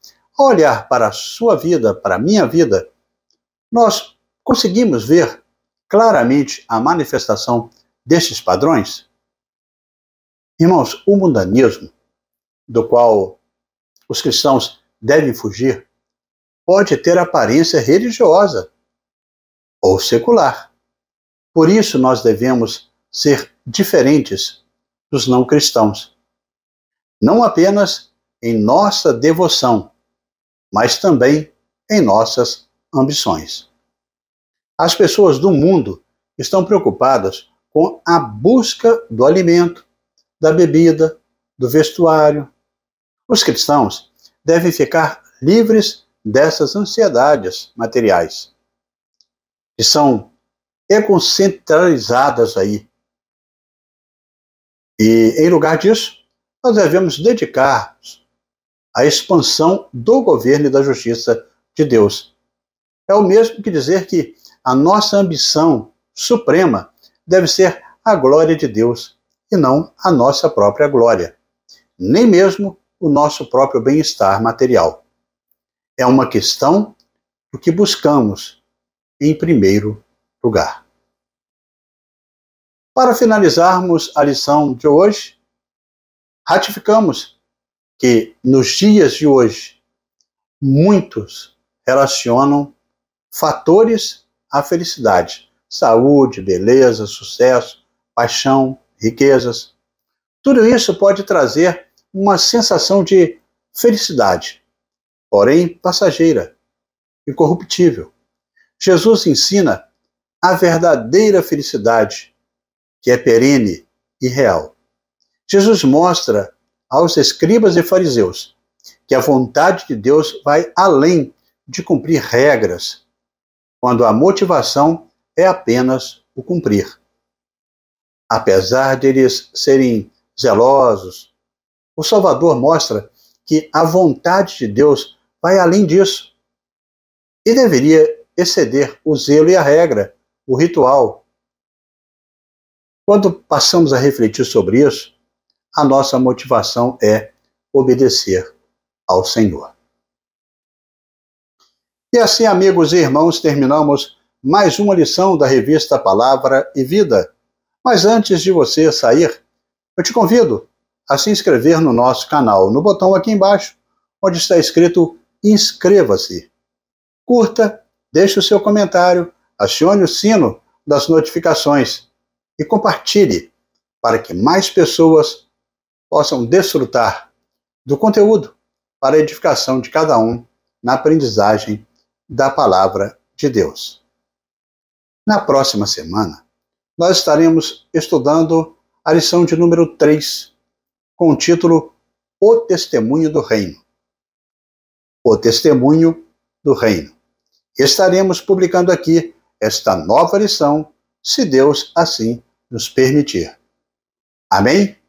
olhar 0.42 0.88
para 0.88 1.08
a 1.08 1.12
sua 1.12 1.56
vida, 1.56 1.94
para 1.94 2.16
a 2.16 2.18
minha 2.18 2.46
vida, 2.46 2.88
nós 3.70 4.16
conseguimos 4.42 5.06
ver 5.06 5.42
claramente 5.90 6.64
a 6.68 6.80
manifestação 6.80 7.68
destes 8.06 8.40
padrões? 8.40 9.10
Irmãos, 10.58 11.02
o 11.04 11.16
mundanismo, 11.16 11.90
do 12.68 12.86
qual 12.86 13.40
os 14.08 14.22
cristãos 14.22 14.80
devem 15.02 15.34
fugir, 15.34 15.88
pode 16.64 16.96
ter 16.96 17.18
aparência 17.18 17.80
religiosa 17.80 18.70
ou 19.82 19.98
secular. 19.98 20.72
Por 21.52 21.68
isso, 21.68 21.98
nós 21.98 22.22
devemos 22.22 22.92
ser 23.10 23.52
diferentes 23.66 24.64
dos 25.10 25.26
não 25.26 25.44
cristãos. 25.44 26.16
Não 27.20 27.42
apenas 27.42 28.12
em 28.40 28.56
nossa 28.56 29.12
devoção, 29.12 29.90
mas 30.72 30.98
também 30.98 31.52
em 31.90 32.00
nossas 32.00 32.68
ambições. 32.94 33.69
As 34.80 34.94
pessoas 34.94 35.38
do 35.38 35.50
mundo 35.50 36.02
estão 36.38 36.64
preocupadas 36.64 37.50
com 37.68 38.00
a 38.08 38.18
busca 38.18 39.06
do 39.10 39.26
alimento, 39.26 39.86
da 40.40 40.54
bebida, 40.54 41.20
do 41.58 41.68
vestuário. 41.68 42.50
Os 43.28 43.42
cristãos 43.44 44.10
devem 44.42 44.72
ficar 44.72 45.22
livres 45.42 46.06
dessas 46.24 46.74
ansiedades 46.74 47.74
materiais, 47.76 48.54
que 49.76 49.84
são 49.84 50.32
egocentralizadas 50.88 52.56
aí. 52.56 52.88
E, 54.98 55.44
em 55.44 55.50
lugar 55.50 55.76
disso, 55.76 56.24
nós 56.64 56.76
devemos 56.76 57.18
dedicar 57.18 57.98
a 58.96 59.04
expansão 59.04 59.90
do 59.92 60.22
governo 60.22 60.68
e 60.68 60.70
da 60.70 60.82
justiça 60.82 61.46
de 61.76 61.84
Deus. 61.84 62.34
É 63.06 63.12
o 63.14 63.22
mesmo 63.22 63.62
que 63.62 63.70
dizer 63.70 64.06
que 64.06 64.39
a 64.64 64.74
nossa 64.74 65.16
ambição 65.16 65.92
suprema 66.14 66.92
deve 67.26 67.46
ser 67.46 67.82
a 68.04 68.14
glória 68.14 68.56
de 68.56 68.68
Deus 68.68 69.18
e 69.50 69.56
não 69.56 69.92
a 69.98 70.10
nossa 70.10 70.48
própria 70.48 70.88
glória, 70.88 71.38
nem 71.98 72.26
mesmo 72.26 72.78
o 72.98 73.08
nosso 73.08 73.48
próprio 73.48 73.82
bem-estar 73.82 74.42
material. 74.42 75.04
É 75.98 76.06
uma 76.06 76.28
questão 76.28 76.94
do 77.52 77.58
que 77.58 77.70
buscamos 77.70 78.62
em 79.20 79.36
primeiro 79.36 80.02
lugar. 80.42 80.86
Para 82.94 83.14
finalizarmos 83.14 84.12
a 84.16 84.22
lição 84.22 84.74
de 84.74 84.86
hoje, 84.86 85.38
ratificamos 86.46 87.40
que 87.98 88.36
nos 88.42 88.68
dias 88.68 89.14
de 89.14 89.26
hoje 89.26 89.80
muitos 90.60 91.58
relacionam 91.86 92.74
fatores 93.32 94.26
à 94.50 94.62
felicidade: 94.62 95.50
saúde, 95.68 96.42
beleza, 96.42 97.06
sucesso, 97.06 97.84
paixão, 98.14 98.78
riquezas. 98.96 99.74
Tudo 100.42 100.66
isso 100.66 100.98
pode 100.98 101.22
trazer 101.22 101.86
uma 102.12 102.38
sensação 102.38 103.04
de 103.04 103.38
felicidade, 103.74 104.62
porém 105.30 105.68
passageira, 105.68 106.56
incorruptível. 107.26 108.12
Jesus 108.78 109.26
ensina 109.26 109.84
a 110.42 110.54
verdadeira 110.54 111.42
felicidade, 111.42 112.34
que 113.02 113.10
é 113.10 113.16
perene 113.16 113.86
e 114.20 114.28
real. 114.28 114.74
Jesus 115.46 115.84
mostra 115.84 116.52
aos 116.88 117.16
escribas 117.16 117.76
e 117.76 117.82
fariseus 117.82 118.56
que 119.06 119.14
a 119.14 119.20
vontade 119.20 119.86
de 119.88 119.96
Deus 119.96 120.40
vai 120.44 120.72
além 120.76 121.34
de 121.66 121.82
cumprir 121.82 122.22
regras, 122.22 123.04
quando 123.80 124.04
a 124.04 124.12
motivação 124.12 125.08
é 125.36 125.46
apenas 125.46 126.22
o 126.34 126.42
cumprir. 126.42 127.00
Apesar 128.28 128.96
deles 128.96 129.50
serem 129.54 130.10
zelosos, 130.38 131.34
o 131.96 132.02
Salvador 132.02 132.54
mostra 132.56 133.10
que 133.44 133.68
a 133.72 133.84
vontade 133.84 134.58
de 134.58 134.68
Deus 134.68 135.18
vai 135.42 135.58
além 135.58 135.86
disso 135.86 136.32
e 137.44 137.54
deveria 137.54 138.06
exceder 138.36 139.00
o 139.04 139.16
zelo 139.16 139.48
e 139.48 139.56
a 139.56 139.62
regra, 139.62 140.14
o 140.46 140.56
ritual. 140.56 141.26
Quando 143.06 143.32
passamos 143.32 143.92
a 143.92 143.98
refletir 143.98 144.44
sobre 144.44 144.86
isso, 144.86 145.12
a 145.74 145.84
nossa 145.84 146.18
motivação 146.18 146.96
é 147.02 147.32
obedecer 147.72 148.54
ao 149.06 149.24
Senhor. 149.24 149.74
E 152.12 152.18
assim, 152.18 152.44
amigos 152.44 152.92
e 152.92 152.96
irmãos, 152.96 153.40
terminamos 153.40 154.18
mais 154.42 154.80
uma 154.80 154.96
lição 154.96 155.38
da 155.38 155.46
revista 155.46 155.96
Palavra 155.96 156.68
e 156.74 156.82
Vida. 156.82 157.32
Mas 157.84 158.04
antes 158.04 158.42
de 158.42 158.50
você 158.50 158.90
sair, 158.90 159.40
eu 159.96 160.02
te 160.02 160.12
convido 160.12 160.68
a 161.08 161.16
se 161.16 161.30
inscrever 161.30 161.80
no 161.80 161.92
nosso 161.92 162.28
canal, 162.28 162.68
no 162.72 162.82
botão 162.82 163.14
aqui 163.14 163.30
embaixo, 163.30 163.76
onde 164.20 164.38
está 164.38 164.58
escrito 164.58 165.16
Inscreva-se. 165.42 166.50
Curta, 167.24 167.80
deixe 168.12 168.40
o 168.40 168.42
seu 168.42 168.58
comentário, 168.58 169.32
acione 169.56 170.02
o 170.02 170.08
sino 170.08 170.60
das 170.84 171.06
notificações 171.06 172.08
e 172.58 172.64
compartilhe 172.64 173.52
para 174.02 174.18
que 174.18 174.34
mais 174.34 174.68
pessoas 174.68 175.46
possam 176.10 176.44
desfrutar 176.44 177.30
do 177.86 177.96
conteúdo 177.96 178.52
para 178.98 179.14
a 179.14 179.20
edificação 179.20 179.80
de 179.80 179.90
cada 179.90 180.18
um 180.18 180.44
na 180.82 180.94
aprendizagem 180.94 181.86
da 182.30 182.48
palavra 182.48 183.18
de 183.34 183.48
Deus. 183.48 184.00
Na 185.26 185.40
próxima 185.40 185.84
semana, 185.84 186.46
nós 186.96 187.18
estaremos 187.18 187.88
estudando 187.92 188.76
a 189.04 189.12
lição 189.12 189.44
de 189.44 189.56
número 189.56 189.96
3, 189.96 190.52
com 191.16 191.32
o 191.32 191.36
título 191.36 191.92
O 192.40 192.60
Testemunho 192.60 193.32
do 193.32 193.40
Reino. 193.40 193.82
O 195.24 195.36
Testemunho 195.36 196.24
do 196.62 196.72
Reino. 196.72 197.12
Estaremos 197.76 198.40
publicando 198.40 198.92
aqui 198.92 199.34
esta 199.60 199.96
nova 199.96 200.38
lição, 200.38 200.92
se 201.22 201.44
Deus 201.44 201.92
assim 201.96 202.42
nos 202.70 202.88
permitir. 202.88 203.58
Amém? 204.48 204.99